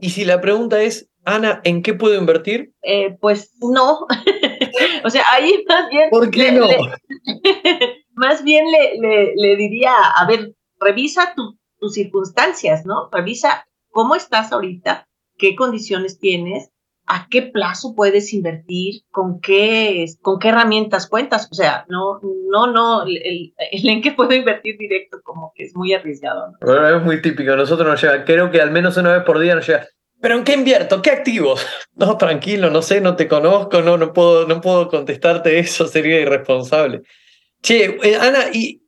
y 0.00 0.08
si 0.08 0.24
la 0.24 0.40
pregunta 0.40 0.82
es, 0.82 1.10
Ana, 1.26 1.60
¿en 1.64 1.82
qué 1.82 1.92
puedo 1.92 2.18
invertir? 2.18 2.72
Eh, 2.80 3.14
pues 3.20 3.52
no. 3.60 4.06
o 5.04 5.10
sea, 5.10 5.22
ahí 5.32 5.64
más 5.68 5.90
bien... 5.90 6.08
¿Por 6.08 6.30
qué 6.30 6.50
no? 6.52 6.66
más 8.14 8.42
bien 8.42 8.64
le, 8.72 9.34
le 9.36 9.56
diría, 9.56 9.92
a 10.16 10.26
ver, 10.26 10.54
revisa 10.80 11.34
tus 11.34 11.94
circunstancias, 11.94 12.84
¿no? 12.84 13.08
Revisa 13.12 13.66
cómo 13.90 14.14
estás 14.14 14.52
ahorita, 14.52 15.06
qué 15.38 15.54
condiciones 15.54 16.18
tienes, 16.18 16.70
a 17.06 17.26
qué 17.28 17.42
plazo 17.42 17.94
puedes 17.96 18.32
invertir, 18.32 19.02
con 19.10 19.40
qué, 19.40 20.06
con 20.22 20.38
qué 20.38 20.48
herramientas 20.48 21.08
cuentas. 21.08 21.48
O 21.50 21.54
sea, 21.54 21.84
no, 21.88 22.20
no, 22.22 22.72
no, 22.72 23.02
el, 23.02 23.52
en 23.58 24.00
qué 24.00 24.12
puedo 24.12 24.32
invertir 24.32 24.78
directo 24.78 25.20
como 25.22 25.52
que 25.54 25.64
es 25.64 25.74
muy 25.74 25.92
arriesgado. 25.92 26.52
¿no? 26.60 26.96
es 26.96 27.02
muy 27.02 27.20
típico, 27.20 27.56
nosotros 27.56 27.88
nos 27.88 28.00
llega, 28.00 28.24
creo 28.24 28.50
que 28.50 28.60
al 28.60 28.70
menos 28.70 28.96
una 28.96 29.12
vez 29.12 29.24
por 29.24 29.40
día 29.40 29.56
nos 29.56 29.66
llega, 29.66 29.88
¿pero 30.20 30.36
en 30.36 30.44
qué 30.44 30.54
invierto? 30.54 31.02
¿Qué 31.02 31.10
activos? 31.10 31.66
No, 32.00 32.16
tranquilo, 32.16 32.70
no 32.70 32.80
sé, 32.80 33.02
no 33.02 33.14
te 33.14 33.28
conozco, 33.28 33.82
no, 33.82 33.98
no, 33.98 34.14
puedo, 34.14 34.48
no 34.48 34.62
puedo 34.62 34.88
contestarte 34.88 35.58
eso, 35.58 35.86
sería 35.86 36.18
irresponsable. 36.18 37.02
Che, 37.60 37.98
eh, 38.02 38.16
Ana, 38.16 38.44
y 38.54 38.82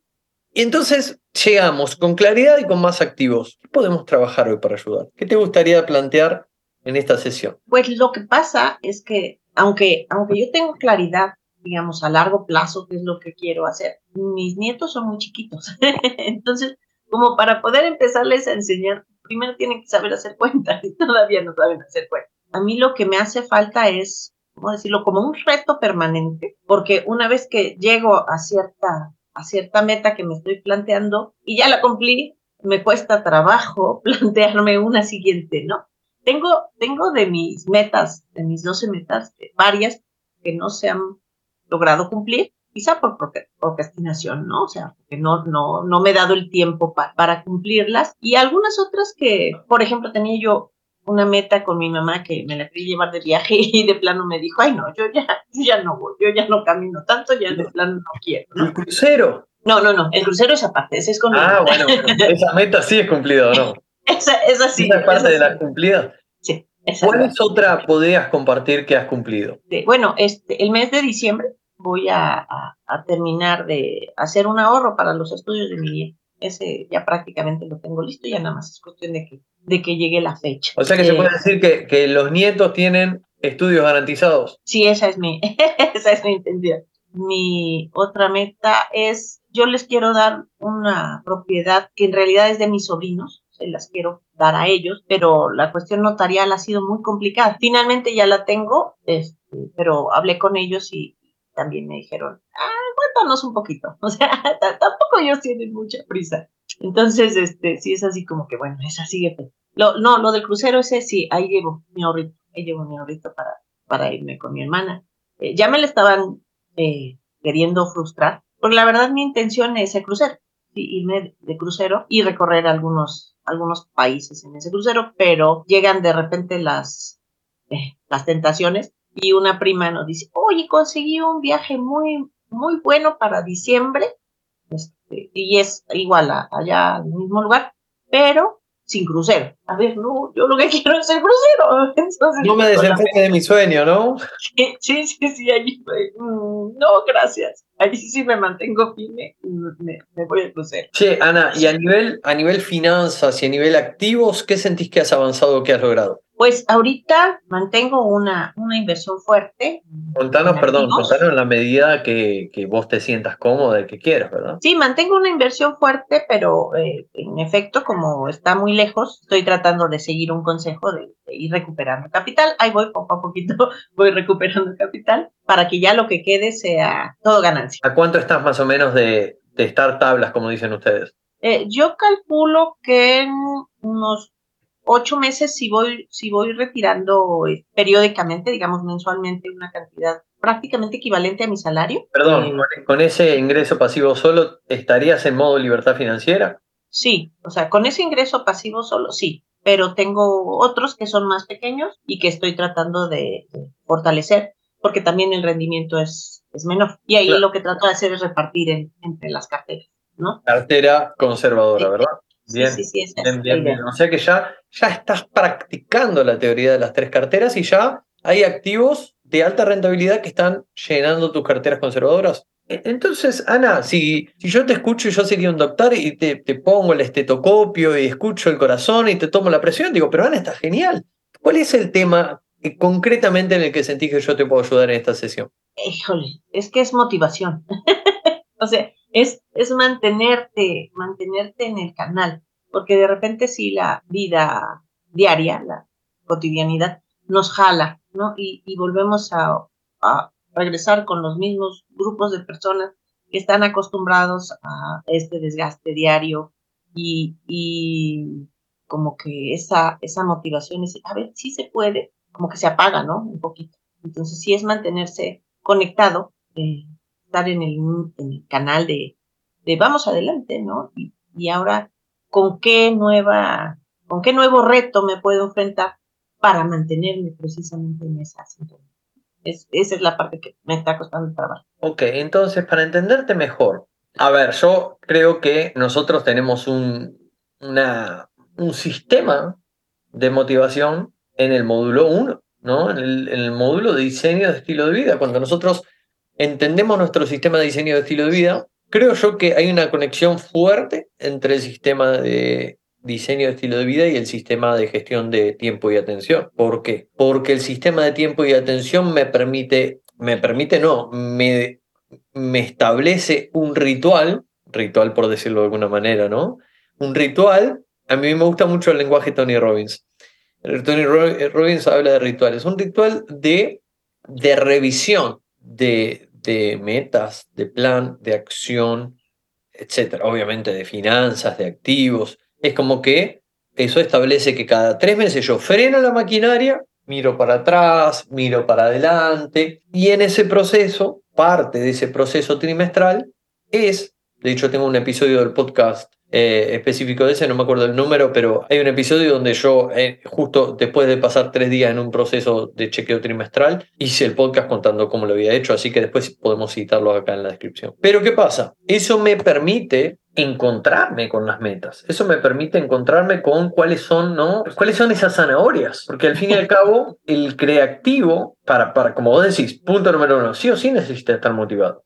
entonces 0.55 1.19
llegamos 1.33 1.95
con 1.95 2.15
claridad 2.15 2.57
y 2.59 2.65
con 2.65 2.81
más 2.81 3.01
activos. 3.01 3.57
¿Qué 3.61 3.67
podemos 3.67 4.05
trabajar 4.05 4.47
hoy 4.47 4.57
para 4.57 4.75
ayudar? 4.75 5.07
¿Qué 5.15 5.25
te 5.25 5.35
gustaría 5.35 5.85
plantear 5.85 6.47
en 6.83 6.95
esta 6.95 7.17
sesión? 7.17 7.57
Pues 7.67 7.89
lo 7.89 8.11
que 8.11 8.21
pasa 8.21 8.79
es 8.81 9.03
que 9.03 9.41
aunque, 9.55 10.07
aunque 10.09 10.39
yo 10.39 10.51
tengo 10.51 10.73
claridad, 10.73 11.33
digamos, 11.63 12.03
a 12.03 12.09
largo 12.09 12.45
plazo, 12.45 12.87
qué 12.89 12.97
es 12.97 13.03
lo 13.03 13.19
que 13.19 13.33
quiero 13.33 13.65
hacer, 13.65 13.97
mis 14.13 14.57
nietos 14.57 14.93
son 14.93 15.07
muy 15.07 15.17
chiquitos. 15.17 15.75
Entonces, 16.17 16.75
como 17.09 17.35
para 17.37 17.61
poder 17.61 17.85
empezarles 17.85 18.47
a 18.47 18.53
enseñar, 18.53 19.05
primero 19.21 19.55
tienen 19.55 19.81
que 19.81 19.87
saber 19.87 20.13
hacer 20.13 20.35
cuentas 20.37 20.83
y 20.83 20.95
todavía 20.95 21.43
no 21.43 21.53
saben 21.53 21.81
hacer 21.81 22.07
cuentas. 22.09 22.31
A 22.51 22.61
mí 22.61 22.77
lo 22.77 22.93
que 22.93 23.05
me 23.05 23.17
hace 23.17 23.43
falta 23.43 23.89
es, 23.89 24.33
¿cómo 24.55 24.71
decirlo?, 24.71 25.03
como 25.03 25.21
un 25.21 25.35
reto 25.45 25.79
permanente, 25.79 26.57
porque 26.65 27.03
una 27.07 27.27
vez 27.27 27.47
que 27.49 27.75
llego 27.79 28.29
a 28.29 28.37
cierta 28.37 29.13
a 29.33 29.43
cierta 29.43 29.81
meta 29.81 30.15
que 30.15 30.23
me 30.23 30.35
estoy 30.35 30.61
planteando 30.61 31.35
y 31.43 31.57
ya 31.57 31.67
la 31.67 31.81
cumplí, 31.81 32.37
me 32.61 32.83
cuesta 32.83 33.23
trabajo 33.23 34.01
plantearme 34.03 34.79
una 34.79 35.03
siguiente, 35.03 35.63
¿no? 35.65 35.87
Tengo, 36.23 36.49
tengo 36.79 37.11
de 37.11 37.25
mis 37.27 37.67
metas, 37.67 38.25
de 38.33 38.43
mis 38.43 38.63
12 38.63 38.89
metas, 38.89 39.35
varias 39.55 40.01
que 40.41 40.55
no 40.55 40.69
se 40.69 40.89
han 40.89 41.01
logrado 41.67 42.09
cumplir, 42.09 42.53
quizá 42.73 42.99
por 42.99 43.17
procrastinación, 43.59 44.47
¿no? 44.47 44.63
O 44.63 44.67
sea, 44.67 44.95
que 45.09 45.17
no, 45.17 45.43
no, 45.45 45.83
no 45.83 46.01
me 46.01 46.09
he 46.09 46.13
dado 46.13 46.33
el 46.33 46.49
tiempo 46.49 46.93
para 46.93 47.43
cumplirlas. 47.43 48.15
Y 48.19 48.35
algunas 48.35 48.79
otras 48.79 49.13
que, 49.17 49.51
por 49.67 49.81
ejemplo, 49.81 50.11
tenía 50.11 50.39
yo 50.41 50.72
una 51.05 51.25
meta 51.25 51.63
con 51.63 51.77
mi 51.77 51.89
mamá 51.89 52.23
que 52.23 52.45
me 52.47 52.55
la 52.55 52.69
quería 52.69 52.87
llevar 52.87 53.11
de 53.11 53.19
viaje 53.19 53.55
y 53.59 53.85
de 53.85 53.95
plano 53.95 54.25
me 54.25 54.39
dijo, 54.39 54.61
ay 54.61 54.73
no, 54.73 54.83
yo 54.95 55.05
ya, 55.13 55.25
ya 55.51 55.83
no 55.83 55.97
voy, 55.97 56.13
yo 56.19 56.29
ya 56.29 56.47
no 56.47 56.63
camino 56.63 57.03
tanto, 57.05 57.33
ya 57.39 57.51
de 57.51 57.65
plano 57.65 57.95
no 57.95 58.11
quiero. 58.23 58.47
¿El 58.55 58.73
crucero? 58.73 59.47
No, 59.65 59.81
no, 59.81 59.93
no, 59.93 60.09
el 60.11 60.23
crucero 60.23 60.53
es 60.53 60.63
aparte, 60.63 60.97
ese 60.97 61.11
es 61.11 61.19
con 61.19 61.33
Ah, 61.35 61.63
bueno, 61.65 61.85
esa 62.29 62.53
meta 62.53 62.81
sí 62.81 62.99
es 62.99 63.09
cumplida, 63.09 63.53
¿no? 63.53 63.73
esa, 64.05 64.43
esa 64.43 64.67
sí. 64.67 64.85
¿Esa 64.85 64.99
es 64.99 65.05
parte 65.05 65.29
de 65.29 65.39
la 65.39 65.57
cumplida? 65.57 66.13
Sí. 66.41 66.67
¿Cuál 67.01 67.21
es 67.21 67.39
otra 67.39 67.85
podrías 67.85 68.27
compartir 68.27 68.85
que 68.85 68.97
has 68.97 69.07
cumplido? 69.07 69.59
bueno, 69.85 70.15
este, 70.17 70.61
el 70.61 70.71
mes 70.71 70.91
de 70.91 71.01
diciembre 71.01 71.47
voy 71.77 72.09
a, 72.09 72.33
a, 72.33 72.77
a 72.85 73.03
terminar 73.05 73.65
de 73.65 74.13
hacer 74.17 74.47
un 74.47 74.59
ahorro 74.59 74.97
para 74.97 75.13
los 75.13 75.31
estudios 75.31 75.69
de 75.69 75.77
mi 75.77 76.17
ese 76.43 76.87
ya 76.91 77.05
prácticamente 77.05 77.65
lo 77.65 77.79
tengo 77.79 78.01
listo, 78.01 78.27
ya 78.27 78.39
nada 78.39 78.55
más 78.55 78.69
es 78.69 78.81
cuestión 78.81 79.13
de 79.13 79.25
que, 79.25 79.41
de 79.65 79.81
que 79.81 79.97
llegue 79.97 80.21
la 80.21 80.35
fecha. 80.35 80.73
O 80.75 80.83
sea 80.83 80.97
que 80.97 81.05
se 81.05 81.13
puede 81.13 81.29
eh, 81.29 81.33
decir 81.33 81.61
que, 81.61 81.87
que 81.87 82.07
los 82.07 82.31
nietos 82.31 82.73
tienen 82.73 83.25
estudios 83.41 83.83
garantizados. 83.83 84.59
Sí, 84.63 84.87
esa 84.87 85.09
es 85.09 85.17
mi, 85.17 85.39
esa 85.93 86.11
es 86.11 86.23
mi 86.23 86.33
intención. 86.33 86.83
Mi 87.11 87.91
otra 87.93 88.29
meta 88.29 88.87
es, 88.91 89.41
yo 89.49 89.67
les 89.67 89.83
quiero 89.83 90.13
dar 90.13 90.45
una 90.57 91.21
propiedad 91.23 91.89
que 91.95 92.05
en 92.05 92.13
realidad 92.13 92.49
es 92.49 92.57
de 92.57 92.67
mis 92.67 92.87
sobrinos, 92.87 93.43
se 93.51 93.67
las 93.67 93.89
quiero 93.89 94.23
dar 94.33 94.55
a 94.55 94.67
ellos, 94.67 95.03
pero 95.07 95.51
la 95.51 95.71
cuestión 95.71 96.01
notarial 96.01 96.51
ha 96.51 96.57
sido 96.57 96.81
muy 96.81 97.03
complicada. 97.03 97.57
Finalmente 97.59 98.15
ya 98.15 98.25
la 98.25 98.45
tengo, 98.45 98.95
este, 99.05 99.37
pero 99.75 100.11
hablé 100.11 100.39
con 100.39 100.57
ellos 100.57 100.91
y 100.91 101.17
también 101.53 101.87
me 101.87 101.95
dijeron, 101.95 102.41
ah, 102.55 102.83
aguántanos 102.93 103.43
un 103.43 103.53
poquito. 103.53 103.95
O 104.01 104.09
sea, 104.09 104.29
tampoco 104.59 105.19
ellos 105.21 105.39
tienen 105.41 105.71
mucha 105.71 105.99
prisa. 106.07 106.49
Entonces, 106.79 107.35
este, 107.35 107.77
sí 107.79 107.93
es 107.93 108.03
así 108.03 108.25
como 108.25 108.47
que, 108.47 108.57
bueno, 108.57 108.77
esa 108.85 109.05
sigue. 109.05 109.35
Lo, 109.75 109.97
no, 109.99 110.17
lo 110.19 110.31
del 110.31 110.43
crucero 110.43 110.79
ese 110.79 111.01
sí, 111.01 111.27
ahí 111.31 111.47
llevo 111.47 111.83
mi 111.93 112.03
ahorrito, 112.03 112.35
ahí 112.55 112.63
llevo 112.65 112.85
mi 112.85 112.97
ahorrito 112.97 113.33
para, 113.33 113.51
para 113.87 114.13
irme 114.13 114.37
con 114.37 114.53
mi 114.53 114.63
hermana. 114.63 115.03
Eh, 115.39 115.55
ya 115.55 115.67
me 115.67 115.79
le 115.79 115.85
estaban 115.85 116.41
eh, 116.75 117.19
queriendo 117.41 117.87
frustrar, 117.87 118.43
porque 118.59 118.75
la 118.75 118.85
verdad 118.85 119.11
mi 119.11 119.23
intención 119.23 119.77
es 119.77 119.95
el 119.95 120.03
crucero, 120.03 120.35
irme 120.73 121.35
de 121.39 121.57
crucero 121.57 122.05
y 122.09 122.21
recorrer 122.21 122.67
algunos, 122.67 123.35
algunos 123.43 123.87
países 123.93 124.43
en 124.43 124.55
ese 124.55 124.71
crucero, 124.71 125.13
pero 125.17 125.63
llegan 125.67 126.01
de 126.01 126.13
repente 126.13 126.59
las, 126.59 127.19
eh, 127.69 127.97
las 128.07 128.25
tentaciones 128.25 128.93
y 129.13 129.33
una 129.33 129.59
prima 129.59 129.91
nos 129.91 130.07
dice, 130.07 130.29
oye, 130.33 130.67
conseguí 130.67 131.19
un 131.19 131.41
viaje 131.41 131.77
muy, 131.77 132.31
muy 132.49 132.79
bueno 132.83 133.17
para 133.19 133.43
diciembre, 133.43 134.05
este, 135.17 135.31
y 135.33 135.59
es 135.59 135.85
igual 135.93 136.31
a, 136.31 136.49
allá 136.51 136.95
al 136.95 137.05
mismo 137.05 137.41
lugar, 137.41 137.73
pero 138.09 138.61
sin 138.85 139.05
crucero. 139.05 139.55
A 139.65 139.77
ver, 139.77 139.97
no, 139.97 140.33
yo 140.35 140.47
lo 140.47 140.57
que 140.57 140.67
quiero 140.69 140.99
es 140.99 141.09
el 141.09 141.21
crucero. 141.21 141.93
no 142.45 142.55
me 142.55 142.67
desenfoque 142.67 143.21
de 143.21 143.29
mi 143.29 143.41
sueño, 143.41 143.85
¿no? 143.85 144.17
Sí, 144.79 145.05
sí, 145.05 145.05
sí, 145.05 145.51
allí 145.51 145.83
mm, 146.17 146.77
no, 146.77 147.03
gracias. 147.07 147.65
Allí 147.79 147.97
sí 147.97 148.23
me 148.23 148.37
mantengo 148.37 148.93
firme, 148.95 149.35
me, 149.41 149.99
me 150.15 150.25
voy 150.25 150.41
al 150.41 150.53
crucero. 150.53 150.87
Che, 150.93 151.17
Ana, 151.19 151.51
y 151.55 151.65
a 151.65 151.73
nivel, 151.73 152.19
a 152.23 152.33
nivel 152.33 152.61
finanzas 152.61 153.41
y 153.41 153.47
a 153.47 153.49
nivel 153.49 153.75
activos, 153.75 154.43
¿qué 154.43 154.57
sentís 154.57 154.89
que 154.89 155.01
has 155.01 155.11
avanzado 155.11 155.57
o 155.57 155.63
que 155.63 155.73
has 155.73 155.81
logrado? 155.81 156.22
Pues 156.35 156.65
ahorita 156.67 157.41
mantengo 157.47 158.05
una, 158.05 158.53
una 158.57 158.77
inversión 158.77 159.19
fuerte. 159.19 159.83
Contanos, 160.15 160.59
perdón, 160.59 160.89
contanos 160.89 161.29
en 161.29 161.35
la 161.35 161.45
medida 161.45 162.03
que, 162.03 162.49
que, 162.51 162.65
vos 162.65 162.87
te 162.87 162.99
sientas 162.99 163.37
cómoda 163.37 163.81
y 163.81 163.85
que 163.85 163.99
quieras, 163.99 164.31
¿verdad? 164.31 164.57
Sí, 164.59 164.75
mantengo 164.75 165.17
una 165.17 165.29
inversión 165.29 165.77
fuerte, 165.77 166.23
pero 166.27 166.75
eh, 166.75 167.07
en 167.13 167.39
efecto, 167.39 167.83
como 167.83 168.27
está 168.27 168.55
muy 168.55 168.73
lejos, 168.73 169.19
estoy 169.21 169.43
tratando 169.43 169.87
de 169.87 169.99
seguir 169.99 170.31
un 170.31 170.43
consejo 170.43 170.91
de, 170.91 171.13
ir 171.27 171.51
recuperando 171.51 172.09
capital. 172.09 172.49
Ahí 172.59 172.71
voy, 172.71 172.91
poco 172.91 173.13
a 173.15 173.21
poquito, 173.21 173.69
voy 173.95 174.11
recuperando 174.11 174.75
capital 174.77 175.29
para 175.45 175.67
que 175.67 175.79
ya 175.79 175.93
lo 175.93 176.07
que 176.07 176.23
quede 176.23 176.51
sea 176.51 177.15
todo 177.23 177.41
ganancia. 177.41 177.79
¿A 177.83 177.93
cuánto 177.93 178.17
estás 178.17 178.43
más 178.43 178.59
o 178.59 178.65
menos 178.65 178.93
de, 178.93 179.39
de 179.53 179.63
estar 179.63 179.99
tablas, 179.99 180.31
como 180.31 180.49
dicen 180.49 180.73
ustedes? 180.73 181.15
Eh, 181.45 181.65
yo 181.67 181.97
calculo 181.97 182.77
que 182.81 183.23
en 183.23 183.33
unos 183.81 184.32
ocho 184.85 185.17
meses 185.17 185.55
si 185.55 185.69
voy, 185.69 186.07
si 186.09 186.29
voy 186.29 186.53
retirando 186.53 187.47
eh, 187.47 187.65
periódicamente, 187.73 188.51
digamos 188.51 188.83
mensualmente, 188.83 189.49
una 189.49 189.71
cantidad 189.71 190.21
prácticamente 190.39 190.97
equivalente 190.97 191.43
a 191.43 191.47
mi 191.47 191.57
salario. 191.57 192.05
Perdón, 192.11 192.59
eh, 192.59 192.83
con 192.85 193.01
ese 193.01 193.37
ingreso 193.37 193.77
pasivo 193.77 194.15
solo, 194.15 194.59
¿estarías 194.67 195.25
en 195.25 195.35
modo 195.35 195.57
libertad 195.57 195.95
financiera? 195.95 196.61
Sí, 196.89 197.33
o 197.43 197.49
sea, 197.49 197.69
con 197.69 197.85
ese 197.85 198.03
ingreso 198.03 198.45
pasivo 198.45 198.83
solo, 198.83 199.11
sí, 199.11 199.45
pero 199.63 199.95
tengo 199.95 200.59
otros 200.59 200.95
que 200.95 201.07
son 201.07 201.27
más 201.27 201.45
pequeños 201.47 201.99
y 202.05 202.19
que 202.19 202.27
estoy 202.27 202.55
tratando 202.55 203.07
de, 203.07 203.47
fortalecer, 203.85 204.53
porque 204.79 205.01
también 205.01 205.33
el 205.33 205.43
rendimiento 205.43 205.97
es, 205.97 206.43
es 206.51 206.65
menor. 206.65 206.99
Y 207.07 207.15
ahí 207.15 207.29
lo 207.29 207.51
que 207.51 207.61
trato 207.61 207.87
de 207.87 207.93
hacer 207.93 208.13
es 208.13 208.19
repartir 208.19 208.91
entre 209.01 209.29
las 209.29 209.47
carteras, 209.47 209.87
¿no? 210.17 210.41
Cartera 210.45 211.13
conservadora, 211.17 211.89
¿verdad? 211.89 212.11
Bien, 212.47 212.71
sí, 212.71 212.83
sí, 212.83 213.07
sí, 213.07 213.13
bien, 213.41 213.63
bien, 213.63 213.83
O 213.83 213.91
sea 213.93 214.09
que 214.09 214.17
ya, 214.17 214.53
ya 214.69 214.87
estás 214.87 215.25
practicando 215.25 216.23
la 216.23 216.37
teoría 216.37 216.73
de 216.73 216.79
las 216.79 216.93
tres 216.93 217.09
carteras 217.09 217.55
y 217.55 217.63
ya 217.63 218.03
hay 218.23 218.43
activos 218.43 219.15
de 219.23 219.43
alta 219.43 219.65
rentabilidad 219.65 220.21
que 220.21 220.29
están 220.29 220.65
llenando 220.87 221.31
tus 221.31 221.43
carteras 221.43 221.79
conservadoras. 221.79 222.45
E, 222.67 222.81
entonces, 222.85 223.43
Ana, 223.47 223.83
si, 223.83 224.29
si 224.37 224.49
yo 224.49 224.65
te 224.65 224.73
escucho 224.73 225.07
y 225.07 225.11
yo 225.11 225.25
sería 225.25 225.49
un 225.49 225.57
doctor 225.57 225.93
y 225.93 226.17
te, 226.17 226.37
te 226.37 226.55
pongo 226.55 226.93
el 226.93 227.01
estetoscopio 227.01 227.97
y 227.97 228.05
escucho 228.05 228.49
el 228.49 228.57
corazón 228.57 229.09
y 229.09 229.15
te 229.15 229.27
tomo 229.27 229.49
la 229.49 229.61
presión, 229.61 229.93
digo, 229.93 230.09
pero 230.09 230.25
Ana, 230.25 230.37
está 230.37 230.53
genial. 230.53 231.05
¿Cuál 231.41 231.57
es 231.57 231.73
el 231.73 231.91
tema 231.91 232.41
eh, 232.61 232.77
concretamente 232.77 233.55
en 233.55 233.63
el 233.63 233.71
que 233.71 233.83
sentís 233.83 234.11
que 234.11 234.21
yo 234.21 234.35
te 234.35 234.45
puedo 234.45 234.63
ayudar 234.63 234.89
en 234.89 234.97
esta 234.97 235.13
sesión? 235.13 235.49
Híjole, 235.85 236.41
es 236.51 236.69
que 236.69 236.81
es 236.81 236.93
motivación. 236.93 237.65
o 238.59 238.67
sea, 238.67 238.91
es, 239.13 239.41
es 239.53 239.71
mantenerte, 239.71 240.91
mantenerte 240.93 241.67
en 241.67 241.77
el 241.77 241.93
canal, 241.93 242.43
porque 242.71 242.97
de 242.97 243.07
repente 243.07 243.47
si 243.47 243.71
la 243.71 244.03
vida 244.09 244.83
diaria, 245.11 245.63
la 245.63 245.87
cotidianidad, 246.25 247.01
nos 247.27 247.51
jala, 247.51 248.01
¿no? 248.11 248.33
Y, 248.35 248.63
y 248.65 248.75
volvemos 248.75 249.31
a, 249.31 249.67
a, 250.01 250.31
regresar 250.55 251.05
con 251.05 251.21
los 251.21 251.37
mismos 251.37 251.85
grupos 251.89 252.31
de 252.31 252.41
personas 252.41 252.91
que 253.31 253.37
están 253.37 253.63
acostumbrados 253.63 254.51
a 254.61 255.01
este 255.07 255.39
desgaste 255.39 255.93
diario 255.93 256.53
y, 256.93 257.37
y 257.47 258.49
como 258.87 259.15
que 259.15 259.53
esa, 259.53 259.97
esa 260.01 260.23
motivación 260.23 260.83
es, 260.83 260.99
a 261.03 261.13
ver, 261.15 261.31
sí 261.33 261.51
se 261.51 261.65
puede, 261.65 262.13
como 262.31 262.49
que 262.49 262.57
se 262.57 262.67
apaga, 262.67 263.03
¿no? 263.03 263.19
Un 263.19 263.39
poquito. 263.39 263.77
Entonces 264.03 264.39
sí 264.39 264.53
es 264.53 264.63
mantenerse 264.63 265.43
conectado, 265.63 266.33
eh, 266.55 266.85
estar 267.33 267.49
en 267.49 267.63
el, 267.63 267.77
en 268.17 268.31
el 268.31 268.47
canal 268.47 268.85
de, 268.85 269.17
de, 269.65 269.75
vamos 269.75 270.07
adelante, 270.07 270.61
¿no? 270.61 270.91
Y, 270.95 271.13
y 271.35 271.49
ahora, 271.49 271.91
¿con 272.29 272.59
qué 272.59 272.91
nueva, 272.91 273.79
con 274.07 274.21
qué 274.21 274.33
nuevo 274.33 274.61
reto 274.61 275.03
me 275.03 275.19
puedo 275.19 275.45
enfrentar 275.45 275.97
para 276.39 276.63
mantenerme 276.63 277.31
precisamente 277.31 278.05
en 278.05 278.19
esa 278.19 278.45
sintonía? 278.45 278.85
Es, 279.43 279.67
esa 279.71 279.95
es 279.95 280.01
la 280.01 280.15
parte 280.15 280.39
que 280.39 280.55
me 280.63 280.75
está 280.75 280.97
costando 280.97 281.33
trabajar. 281.33 281.65
Ok, 281.79 282.03
entonces 282.03 282.65
para 282.65 282.83
entenderte 282.83 283.33
mejor, 283.33 283.87
a 284.17 284.29
ver, 284.29 284.51
yo 284.51 284.99
creo 285.01 285.41
que 285.41 285.73
nosotros 285.75 286.23
tenemos 286.23 286.67
un, 286.67 287.17
una, 287.59 288.29
un 288.57 288.73
sistema 288.75 289.57
de 290.11 290.29
motivación 290.29 291.15
en 291.35 291.51
el 291.51 291.63
módulo 291.63 292.07
1, 292.07 292.43
¿no? 292.61 292.91
En 292.91 292.97
el, 292.99 293.27
en 293.27 293.39
el, 293.39 293.51
módulo 293.51 293.93
de 293.93 294.03
diseño 294.03 294.51
de 294.51 294.59
estilo 294.59 294.85
de 294.85 294.93
vida. 294.93 295.17
Cuando 295.17 295.39
nosotros 295.39 295.83
entendemos 296.37 296.97
nuestro 296.97 297.25
sistema 297.25 297.59
de 297.59 297.65
diseño 297.65 297.95
de 297.95 298.01
estilo 298.01 298.25
de 298.25 298.31
vida, 298.31 298.67
creo 298.89 299.13
yo 299.13 299.37
que 299.37 299.55
hay 299.55 299.69
una 299.71 299.89
conexión 299.89 300.39
fuerte 300.39 301.07
entre 301.19 301.55
el 301.55 301.61
sistema 301.61 302.11
de 302.11 302.79
diseño 302.99 303.47
de 303.47 303.53
estilo 303.53 303.77
de 303.77 303.85
vida 303.85 304.07
y 304.07 304.15
el 304.15 304.25
sistema 304.25 304.75
de 304.77 304.87
gestión 304.87 305.29
de 305.29 305.53
tiempo 305.53 305.91
y 305.91 305.97
atención. 305.97 306.49
¿Por 306.55 306.81
qué? 306.83 307.07
Porque 307.15 307.53
el 307.53 307.59
sistema 307.59 308.03
de 308.05 308.13
tiempo 308.13 308.45
y 308.45 308.53
atención 308.53 309.13
me 309.13 309.25
permite, 309.25 310.01
me 310.17 310.37
permite 310.37 310.79
no, 310.79 311.09
me, 311.11 311.81
me 312.33 312.59
establece 312.59 313.49
un 313.53 313.75
ritual, 313.75 314.43
ritual 314.71 315.13
por 315.13 315.27
decirlo 315.27 315.61
de 315.61 315.65
alguna 315.65 315.89
manera, 315.89 316.29
¿no? 316.29 316.57
Un 316.97 317.13
ritual, 317.13 317.83
a 318.07 318.15
mí 318.15 318.33
me 318.33 318.45
gusta 318.45 318.65
mucho 318.65 318.91
el 318.91 318.97
lenguaje 318.97 319.31
Tony 319.31 319.57
Robbins. 319.57 320.05
Tony 320.85 321.03
Robbins 321.03 321.87
habla 321.87 322.13
de 322.13 322.19
rituales, 322.19 322.63
un 322.63 322.79
ritual 322.79 323.25
de, 323.27 323.81
de 324.29 324.55
revisión 324.55 325.42
de, 325.63 326.29
de 326.33 326.77
metas, 326.77 327.47
de 327.55 327.65
plan, 327.65 328.17
de 328.21 328.33
acción, 328.33 329.15
etcétera. 329.71 330.25
Obviamente 330.25 330.73
de 330.73 330.85
finanzas, 330.85 331.57
de 331.57 331.65
activos, 331.65 332.37
es 332.61 332.73
como 332.73 333.01
que 333.01 333.41
eso 333.75 333.99
establece 333.99 334.53
que 334.53 334.65
cada 334.65 334.97
tres 334.97 335.17
meses 335.17 335.45
yo 335.45 335.57
freno 335.57 335.99
la 335.99 336.11
maquinaria, 336.11 336.81
miro 337.05 337.37
para 337.37 337.55
atrás, 337.55 338.27
miro 338.29 338.67
para 338.67 338.85
adelante, 338.85 339.81
y 339.91 340.09
en 340.09 340.21
ese 340.21 340.45
proceso, 340.45 341.21
parte 341.35 341.79
de 341.79 341.89
ese 341.89 342.07
proceso 342.07 342.59
trimestral 342.59 343.31
es, 343.71 344.13
de 344.37 344.51
hecho 344.51 344.69
tengo 344.69 344.85
un 344.85 344.95
episodio 344.95 345.39
del 345.39 345.53
podcast 345.53 346.13
eh, 346.35 346.73
específico 346.73 347.27
de 347.27 347.33
ese, 347.33 347.47
no 347.47 347.53
me 347.53 347.61
acuerdo 347.61 347.85
el 347.85 347.95
número, 347.95 348.33
pero 348.33 348.65
hay 348.67 348.79
un 348.79 348.87
episodio 348.87 349.31
donde 349.31 349.53
yo, 349.53 349.91
eh, 349.95 350.19
justo 350.25 350.75
después 350.77 351.07
de 351.07 351.17
pasar 351.17 351.51
tres 351.51 351.69
días 351.69 351.91
en 351.91 351.99
un 351.99 352.09
proceso 352.09 352.71
de 352.73 352.89
chequeo 352.89 353.21
trimestral, 353.21 353.87
hice 353.99 354.25
el 354.25 354.33
podcast 354.33 354.67
contando 354.67 355.09
cómo 355.09 355.27
lo 355.27 355.35
había 355.35 355.53
hecho, 355.53 355.73
así 355.73 355.91
que 355.91 356.01
después 356.01 356.31
podemos 356.31 356.73
citarlo 356.73 357.11
acá 357.13 357.35
en 357.35 357.43
la 357.43 357.49
descripción. 357.49 357.93
Pero 358.01 358.23
¿qué 358.23 358.31
pasa? 358.31 358.73
Eso 358.87 359.19
me 359.19 359.37
permite 359.37 360.17
encontrarme 360.33 361.29
con 361.29 361.45
las 361.45 361.59
metas. 361.59 362.03
Eso 362.07 362.25
me 362.25 362.37
permite 362.37 362.79
encontrarme 362.79 363.43
con 363.43 363.69
cuáles 363.69 364.01
son, 364.01 364.35
¿no? 364.35 364.63
Cuáles 364.73 364.95
son 364.95 365.11
esas 365.11 365.35
zanahorias. 365.35 366.05
Porque 366.07 366.25
al 366.25 366.35
fin 366.35 366.49
y 366.49 366.53
al 366.53 366.65
cabo, 366.65 367.19
el 367.27 367.55
creativo, 367.55 368.57
para, 368.65 368.91
para, 368.95 369.13
como 369.13 369.29
vos 369.29 369.45
decís, 369.45 369.79
punto 369.81 370.11
número 370.11 370.39
uno, 370.39 370.55
sí 370.55 370.71
o 370.71 370.77
sí 370.77 370.91
necesita 370.91 371.35
estar 371.35 371.53
motivado. 371.53 372.05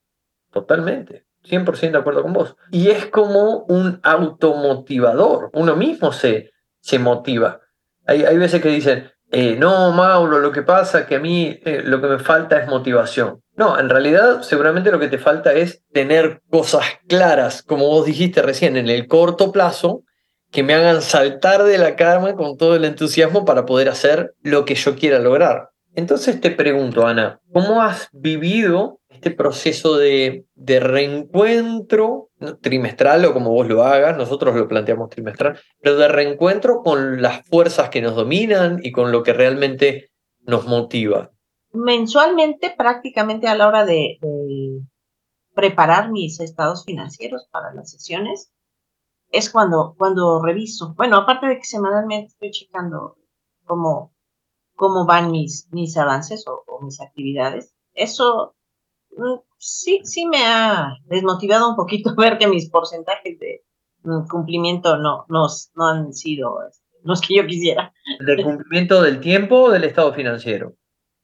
Totalmente. 0.52 1.27
100% 1.50 1.92
de 1.92 1.98
acuerdo 1.98 2.24
con 2.24 2.34
vos. 2.34 2.56
Y 2.72 2.90
es 2.90 3.06
como 3.08 3.66
un 3.68 4.00
automotivador. 4.04 5.50
Uno 5.54 5.76
mismo 5.76 6.12
se, 6.12 6.52
se 6.80 7.00
motiva. 7.00 7.62
Hay, 8.06 8.24
hay 8.24 8.38
veces 8.38 8.62
que 8.62 8.70
dicen, 8.70 9.12
eh, 9.30 9.58
no, 9.58 9.92
Mauro, 9.92 10.40
lo 10.40 10.52
que 10.52 10.62
pasa 10.62 11.06
que 11.06 11.16
a 11.16 11.20
mí 11.20 11.60
eh, 11.66 11.82
lo 11.84 12.00
que 12.00 12.08
me 12.08 12.20
falta 12.20 12.60
es 12.60 12.68
motivación. 12.68 13.42
No, 13.56 13.78
en 13.78 13.90
realidad 13.90 14.42
seguramente 14.42 14.92
lo 14.92 15.00
que 15.00 15.10
te 15.10 15.18
falta 15.18 15.54
es 15.54 15.84
tener 15.92 16.42
cosas 16.50 16.86
claras, 17.08 17.62
como 17.62 17.88
vos 17.88 18.06
dijiste 18.06 18.42
recién, 18.42 18.78
en 18.78 18.88
el 18.88 19.08
corto 19.08 19.52
plazo, 19.52 20.04
que 20.50 20.64
me 20.64 20.74
hagan 20.74 21.02
saltar 21.02 21.64
de 21.64 21.78
la 21.78 21.98
cama 21.98 22.36
con 22.36 22.56
todo 22.56 22.76
el 22.76 22.86
entusiasmo 22.86 23.44
para 23.44 23.66
poder 23.66 23.90
hacer 23.90 24.34
lo 24.44 24.64
que 24.64 24.76
yo 24.76 24.96
quiera 24.96 25.20
lograr. 25.20 25.72
Entonces 25.94 26.40
te 26.40 26.52
pregunto, 26.52 27.06
Ana, 27.06 27.42
¿cómo 27.52 27.82
has 27.82 28.08
vivido 28.14 29.02
este 29.18 29.32
proceso 29.32 29.98
de, 29.98 30.46
de, 30.54 30.80
reencuentro 30.80 32.30
trimestral 32.62 33.26
o 33.26 33.34
como 33.34 33.52
vos 33.52 33.68
lo 33.68 33.84
hagas, 33.84 34.16
nosotros 34.16 34.56
lo 34.56 34.68
planteamos 34.68 35.10
trimestral, 35.10 35.60
pero 35.82 35.98
de 35.98 36.08
reencuentro 36.08 36.82
con 36.84 37.22
las 37.22 37.46
fuerzas 37.48 37.90
que 37.90 38.02
nos 38.02 38.16
dominan 38.16 38.80
y 38.84 38.92
con 38.92 39.12
lo 39.12 39.24
que 39.24 39.34
realmente 39.34 40.12
nos 40.42 40.68
motiva. 40.68 41.32
Mensualmente, 41.74 42.74
prácticamente 42.78 43.48
a 43.48 43.56
la 43.56 43.68
hora 43.68 43.86
de, 43.86 44.20
preparar 45.56 46.12
mis 46.12 46.40
estados 46.40 46.86
financieros 46.86 47.48
para 47.52 47.74
las 47.74 47.90
sesiones, 47.90 48.52
es 49.32 49.50
cuando, 49.50 49.96
cuando 49.98 50.44
reviso. 50.44 50.94
Bueno, 50.96 51.18
aparte 51.18 51.48
de 51.48 51.58
que 51.58 51.66
semanalmente 51.66 52.28
estoy 52.28 52.52
checando 52.52 53.18
cómo, 53.66 54.14
cómo 54.76 55.08
van 55.08 55.32
mis, 55.32 55.68
mis 55.72 55.98
avances 55.98 56.48
o, 56.48 56.64
o 56.68 56.82
mis 56.82 57.02
actividades. 57.02 57.74
Eso 57.96 58.54
sí, 59.58 60.02
sí 60.04 60.26
me 60.26 60.44
ha 60.44 60.98
desmotivado 61.06 61.70
un 61.70 61.76
poquito 61.76 62.16
ver 62.18 62.38
que 62.38 62.48
mis 62.48 62.70
porcentajes 62.70 63.40
de 63.40 63.64
mm, 64.04 64.28
cumplimiento 64.28 64.98
no, 64.98 65.26
no, 65.30 65.48
no 65.76 65.88
han 65.88 66.14
sido 66.14 66.60
este, 66.68 66.86
los 67.04 67.22
que 67.22 67.38
yo 67.38 67.46
quisiera. 67.46 67.94
¿De 68.20 68.44
cumplimiento 68.44 69.02
del 69.02 69.20
tiempo 69.20 69.64
o 69.64 69.72
del 69.72 69.84
estado 69.84 70.14
financiero? 70.14 70.74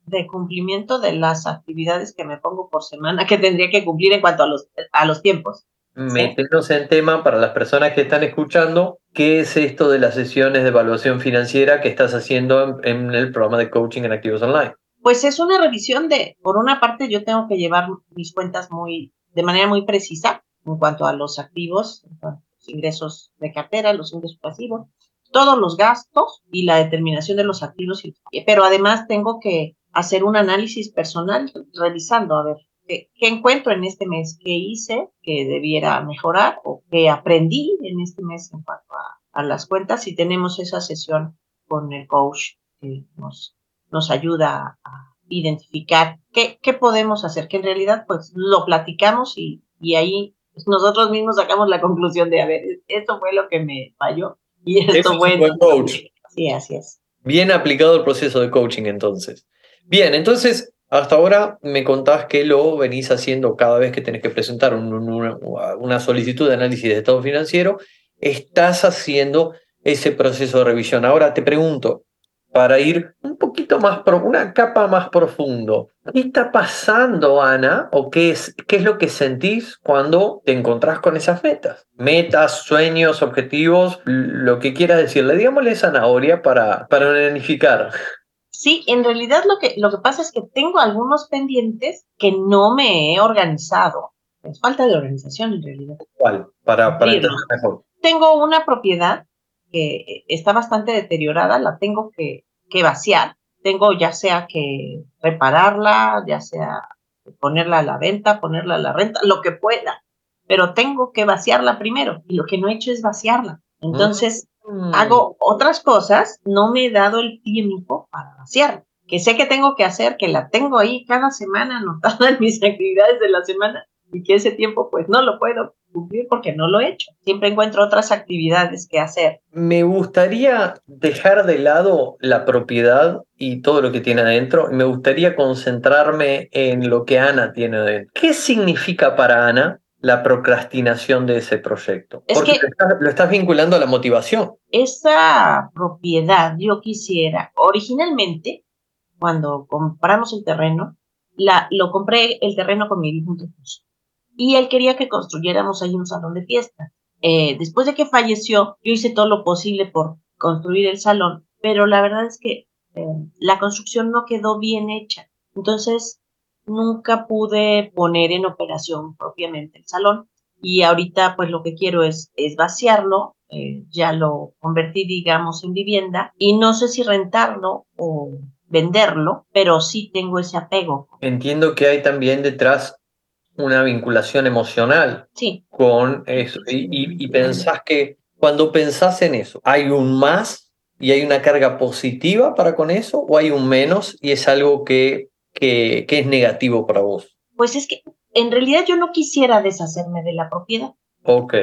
De 0.06 0.28
cumplimiento 0.28 1.00
de 1.00 1.14
las 1.14 1.48
actividades 1.48 2.14
que 2.14 2.26
me 2.26 2.38
pongo 2.38 2.70
por 2.70 2.84
semana 2.84 3.26
que 3.26 3.38
tendría 3.38 3.70
que 3.70 3.86
cumplir 3.86 4.14
en 4.14 4.22
cuanto 4.22 4.44
a 4.44 4.48
los, 4.48 4.68
a 4.92 5.06
los 5.06 5.22
tiempos. 5.22 5.66
Meternos 5.96 6.72
en 6.72 6.90
tema 6.90 7.24
para 7.24 7.38
las 7.38 7.52
personas 7.52 7.94
que 7.94 8.02
están 8.02 8.24
escuchando, 8.24 8.98
¿qué 9.14 9.42
es 9.42 9.56
esto 9.56 9.92
de 9.92 10.00
las 10.00 10.16
sesiones 10.16 10.64
de 10.64 10.70
evaluación 10.70 11.22
financiera 11.22 11.82
que 11.82 11.88
estás 11.88 12.16
haciendo 12.16 12.82
en, 12.82 13.10
en 13.10 13.14
el 13.14 13.32
programa 13.32 13.60
de 13.60 13.70
coaching 13.70 14.02
en 14.02 14.12
Activos 14.12 14.42
Online? 14.42 14.74
Pues 15.04 15.26
es 15.26 15.40
una 15.40 15.60
revisión 15.60 16.08
de, 16.08 16.38
por 16.42 16.58
una 16.58 16.80
parte, 16.80 17.10
yo 17.10 17.26
tengo 17.26 17.50
que 17.50 17.58
llevar 17.58 17.90
mis 18.16 18.34
cuentas 18.34 18.72
muy, 18.72 19.14
de 19.34 19.44
manera 19.44 19.68
muy 19.68 19.86
precisa 19.86 20.46
en 20.66 20.78
cuanto 20.78 21.06
a 21.06 21.12
los 21.12 21.40
activos, 21.40 22.06
los 22.22 22.70
ingresos 22.70 23.34
de 23.38 23.52
cartera, 23.52 23.92
los 23.92 24.14
ingresos 24.14 24.40
pasivos, 24.40 24.88
todos 25.30 25.60
los 25.60 25.76
gastos 25.76 26.42
y 26.50 26.64
la 26.64 26.78
determinación 26.78 27.36
de 27.36 27.44
los 27.44 27.64
activos. 27.64 28.02
Pero 28.46 28.64
además 28.64 29.06
tengo 29.06 29.42
que 29.42 29.76
hacer 29.92 30.24
un 30.24 30.38
análisis 30.38 30.90
personal 30.90 31.52
revisando, 31.74 32.36
a 32.38 32.46
ver, 32.46 32.58
¿qué, 32.88 33.10
encuentro 33.28 33.74
en 33.74 33.84
este 33.84 34.08
mes? 34.08 34.40
¿Qué 34.42 34.52
hice 34.52 35.10
que 35.22 35.44
debiera 35.44 36.00
mejorar 36.00 36.62
o 36.64 36.82
qué 36.90 37.10
aprendí 37.10 37.78
en 37.84 38.00
este 38.00 38.24
mes 38.24 38.54
en 38.54 38.62
cuanto 38.62 38.94
a, 38.94 39.20
a 39.34 39.44
las 39.44 39.66
cuentas? 39.66 40.08
Y 40.08 40.16
tenemos 40.16 40.60
esa 40.60 40.80
sesión 40.80 41.38
con 41.68 41.92
el 41.92 42.08
coach 42.08 42.54
que 42.80 43.04
nos 43.18 43.58
nos 43.94 44.12
ayuda 44.12 44.78
a 44.84 45.14
identificar 45.30 46.18
qué, 46.34 46.60
qué 46.62 46.74
podemos 46.74 47.24
hacer, 47.24 47.48
que 47.48 47.58
en 47.58 47.64
realidad 47.64 48.04
pues 48.08 48.34
lo 48.36 48.66
platicamos 48.66 49.38
y, 49.38 49.64
y 49.80 49.96
ahí 49.96 50.36
nosotros 50.68 51.10
mismos 51.12 51.38
sacamos 51.38 51.70
la 51.70 51.80
conclusión 51.80 52.30
de, 52.30 52.42
a 52.42 52.46
ver, 52.46 52.62
esto 52.88 53.20
fue 53.20 53.34
lo 53.34 53.48
que 53.48 53.62
me 53.62 53.96
falló 53.98 54.38
y 54.66 54.80
esto 54.80 55.18
fue... 55.18 55.38
Buen 55.38 55.58
coach. 55.58 55.94
Sí, 56.30 56.50
así 56.50 56.76
es. 56.76 57.00
Bien 57.24 57.52
aplicado 57.52 57.96
el 57.96 58.04
proceso 58.04 58.42
de 58.42 58.50
coaching 58.50 58.84
entonces. 58.86 59.48
Bien, 59.86 60.14
entonces 60.14 60.74
hasta 60.90 61.16
ahora 61.16 61.58
me 61.62 61.84
contás 61.84 62.26
que 62.26 62.44
lo 62.44 62.78
venís 62.78 63.10
haciendo 63.10 63.56
cada 63.56 63.80
vez 63.80 63.92
que 63.92 64.02
tenés 64.02 64.22
que 64.22 64.30
presentar 64.30 64.76
un, 64.76 64.94
una, 64.94 65.38
una 65.80 66.00
solicitud 66.00 66.48
de 66.48 66.56
análisis 66.56 66.84
de 66.84 66.98
estado 66.98 67.22
financiero, 67.22 67.78
estás 68.20 68.86
haciendo 68.86 69.54
ese 69.84 70.12
proceso 70.12 70.60
de 70.60 70.66
revisión. 70.66 71.04
Ahora 71.04 71.34
te 71.34 71.42
pregunto, 71.42 72.04
para 72.54 72.80
ir 72.80 73.16
un 73.22 73.38
poquito 73.38 73.80
más, 73.80 74.02
una 74.06 74.54
capa 74.54 74.88
más 74.88 75.10
profundo. 75.10 75.90
¿Qué 76.14 76.20
está 76.20 76.52
pasando, 76.52 77.42
Ana? 77.42 77.90
¿O 77.92 78.12
qué 78.12 78.30
es, 78.30 78.56
qué 78.68 78.76
es 78.76 78.84
lo 78.84 78.98
que 78.98 79.10
sentís 79.10 79.78
cuando 79.78 80.42
te 80.46 80.54
encontrás 80.54 81.00
con 81.00 81.18
esas 81.18 81.44
metas? 81.44 81.88
Metas, 81.96 82.62
sueños, 82.62 83.24
objetivos, 83.24 84.00
lo 84.06 84.60
que 84.60 84.74
quieras 84.74 85.00
decirle. 85.00 85.36
Digámosle 85.36 85.76
zanahoria 85.76 86.42
para, 86.42 86.88
para 86.88 87.10
unificar. 87.32 87.92
Sí, 88.52 88.84
en 88.88 89.04
realidad 89.04 89.44
lo 89.48 89.58
que, 89.60 89.74
lo 89.78 89.90
que 89.90 89.98
pasa 89.98 90.22
es 90.22 90.32
que 90.32 90.42
tengo 90.54 90.80
algunos 90.80 91.28
pendientes 91.30 92.06
que 92.18 92.32
no 92.32 92.76
me 92.76 93.16
he 93.16 93.20
organizado. 93.20 94.12
Es 94.44 94.60
falta 94.60 94.86
de 94.86 94.96
organización 94.96 95.54
en 95.54 95.64
realidad. 95.64 95.96
¿Cuál? 96.18 96.48
Para, 96.64 97.00
para 97.00 97.14
entender 97.14 97.40
mejor. 97.50 97.84
Tengo 98.02 98.44
una 98.44 98.64
propiedad 98.64 99.26
que 99.74 100.24
está 100.28 100.54
bastante 100.54 100.92
deteriorada, 100.92 101.58
la 101.58 101.80
tengo 101.80 102.12
que, 102.16 102.46
que 102.70 102.84
vaciar. 102.84 103.36
Tengo 103.64 103.92
ya 103.94 104.12
sea 104.14 104.46
que 104.48 105.04
repararla, 105.20 106.24
ya 106.28 106.40
sea 106.42 106.88
ponerla 107.40 107.80
a 107.80 107.84
la 107.84 107.98
venta, 107.98 108.40
ponerla 108.40 108.76
a 108.76 108.80
la 108.80 108.94
renta, 108.94 109.20
lo 109.24 109.42
que 109.42 109.52
pueda, 109.52 110.04
pero 110.48 110.74
tengo 110.74 111.12
que 111.12 111.26
vaciarla 111.26 111.80
primero 111.80 112.22
y 112.28 112.36
lo 112.36 112.46
que 112.46 112.58
no 112.58 112.68
he 112.68 112.74
hecho 112.74 112.92
es 112.92 113.02
vaciarla. 113.02 113.62
Entonces, 113.80 114.48
mm. 114.66 114.94
hago 114.94 115.36
otras 115.40 115.82
cosas, 115.82 116.40
no 116.46 116.72
me 116.72 116.86
he 116.86 116.92
dado 116.92 117.20
el 117.20 117.42
tiempo 117.42 118.08
para 118.12 118.36
vaciarla, 118.38 118.84
que 119.08 119.20
sé 119.20 119.36
que 119.36 119.46
tengo 119.46 119.76
que 119.76 119.86
hacer, 119.86 120.18
que 120.18 120.28
la 120.28 120.50
tengo 120.50 120.78
ahí 120.78 121.06
cada 121.06 121.32
semana 121.32 121.80
anotada 121.80 122.30
en 122.30 122.40
mis 122.40 122.62
actividades 122.62 123.20
de 123.20 123.30
la 123.30 123.44
semana 123.44 123.88
y 124.14 124.24
que 124.24 124.36
ese 124.36 124.52
tiempo 124.52 124.90
pues 124.90 125.10
no 125.10 125.22
lo 125.22 125.40
puedo 125.40 125.76
cumplir 125.92 126.28
porque 126.30 126.54
no 126.54 126.68
lo 126.68 126.80
he 126.80 126.90
hecho. 126.90 127.12
Siempre 127.24 127.50
encuentro 127.50 127.84
otras 127.84 128.12
actividades 128.12 128.88
que 128.90 129.00
hacer. 129.00 129.42
Me 129.52 129.84
gustaría 129.84 130.76
dejar 130.88 131.46
de 131.46 131.60
lado 131.60 132.18
la 132.20 132.46
propiedad 132.46 133.22
y 133.38 133.62
todo 133.62 133.82
lo 133.82 133.92
que 133.92 134.02
tiene 134.02 134.22
adentro. 134.22 134.70
Me 134.72 134.84
gustaría 134.84 135.36
concentrarme 135.36 136.50
en 136.52 136.90
lo 136.90 137.06
que 137.06 137.20
Ana 137.20 137.54
tiene 137.54 137.78
adentro. 137.78 138.12
¿Qué 138.14 138.34
significa 138.34 139.16
para 139.16 139.48
Ana 139.48 139.80
la 140.00 140.24
procrastinación 140.24 141.26
de 141.26 141.38
ese 141.38 141.60
proyecto? 141.60 142.24
Es 142.28 142.38
porque 142.38 142.54
que 142.54 142.60
lo, 142.64 142.68
estás, 142.68 142.94
lo 143.00 143.10
estás 143.10 143.30
vinculando 143.30 143.76
a 143.76 143.80
la 143.80 143.86
motivación. 143.86 144.54
esa 144.70 145.70
propiedad 145.74 146.56
yo 146.58 146.82
quisiera, 146.82 147.52
originalmente, 147.56 148.66
cuando 149.20 149.66
compramos 149.70 150.34
el 150.34 150.44
terreno, 150.44 150.98
la, 151.36 151.68
lo 151.72 151.92
compré 151.92 152.38
el 152.42 152.56
terreno 152.56 152.88
con 152.90 153.00
mi 153.00 153.12
difunto 153.12 153.46
esposo 153.46 153.84
y 154.36 154.56
él 154.56 154.70
quería 154.70 154.96
que 154.96 155.10
construyéramos 155.10 155.82
ahí 155.82 155.94
un 155.94 156.06
salón 156.06 156.34
de 156.34 156.46
fiesta. 156.46 156.92
Eh, 157.22 157.56
después 157.58 157.88
de 157.88 157.96
que 157.96 158.06
falleció, 158.06 158.78
yo 158.84 158.94
hice 158.94 159.10
todo 159.10 159.28
lo 159.28 159.44
posible 159.44 159.86
por 159.86 160.18
construir 160.38 160.88
el 160.88 161.00
salón, 161.00 161.48
pero 161.62 161.86
la 161.88 162.02
verdad 162.02 162.26
es 162.26 162.38
que 162.40 162.68
eh, 162.96 163.06
la 163.40 163.60
construcción 163.60 164.12
no 164.12 164.26
quedó 164.28 164.60
bien 164.60 164.90
hecha. 164.90 165.30
Entonces, 165.56 166.20
nunca 166.66 167.28
pude 167.28 167.92
poner 167.96 168.32
en 168.32 168.46
operación 168.46 169.16
propiamente 169.16 169.80
el 169.80 169.86
salón. 169.86 170.30
Y 170.62 170.84
ahorita, 170.84 171.36
pues 171.36 171.50
lo 171.50 171.62
que 171.62 171.76
quiero 171.76 172.04
es, 172.04 172.32
es 172.36 172.56
vaciarlo, 172.56 173.36
eh, 173.50 173.84
ya 173.90 174.14
lo 174.14 174.54
convertí, 174.60 175.06
digamos, 175.06 175.64
en 175.64 175.74
vivienda, 175.74 176.34
y 176.38 176.58
no 176.58 176.74
sé 176.74 176.88
si 176.88 177.04
rentarlo 177.04 177.86
o 177.98 178.32
venderlo, 178.68 179.46
pero 179.54 179.82
sí 179.82 180.10
tengo 180.14 180.40
ese 180.40 180.58
apego. 180.58 181.08
Entiendo 181.22 181.76
que 181.76 181.88
hay 181.88 182.02
también 182.02 182.42
detrás 182.44 182.96
una 183.58 183.84
vinculación 183.84 184.48
emocional 184.48 185.28
Sí, 185.34 185.66
con 185.70 186.24
eso. 186.28 186.60
Y, 186.68 186.86
y- 186.92 187.24
y 187.24 187.28
pensás 187.28 187.82
que 187.86 188.18
cuando 188.38 188.72
pensás 188.72 189.22
en 189.22 189.36
eso, 189.36 189.62
¿hay 189.64 189.90
un 189.90 190.18
más 190.20 190.74
y 191.00 191.12
hay 191.12 191.24
una 191.24 191.42
carga 191.42 191.78
positiva 191.78 192.56
para 192.56 192.76
con 192.76 192.90
eso? 192.92 193.20
¿O 193.20 193.38
hay 193.38 193.52
un 193.52 193.68
menos 193.68 194.18
y 194.22 194.32
es 194.32 194.48
algo 194.48 194.84
que, 194.84 195.30
que, 195.54 196.06
que 196.08 196.20
es 196.20 196.26
negativo 196.28 196.86
para 196.88 197.02
vos? 197.02 197.30
pues 197.56 197.76
es 197.76 197.88
que 197.88 198.02
en 198.34 198.52
realidad 198.52 198.84
yo 198.88 198.96
no 198.96 199.12
quisiera 199.12 199.62
deshacerme 199.62 200.24
de 200.24 200.34
la 200.34 200.50
propiedad. 200.50 200.90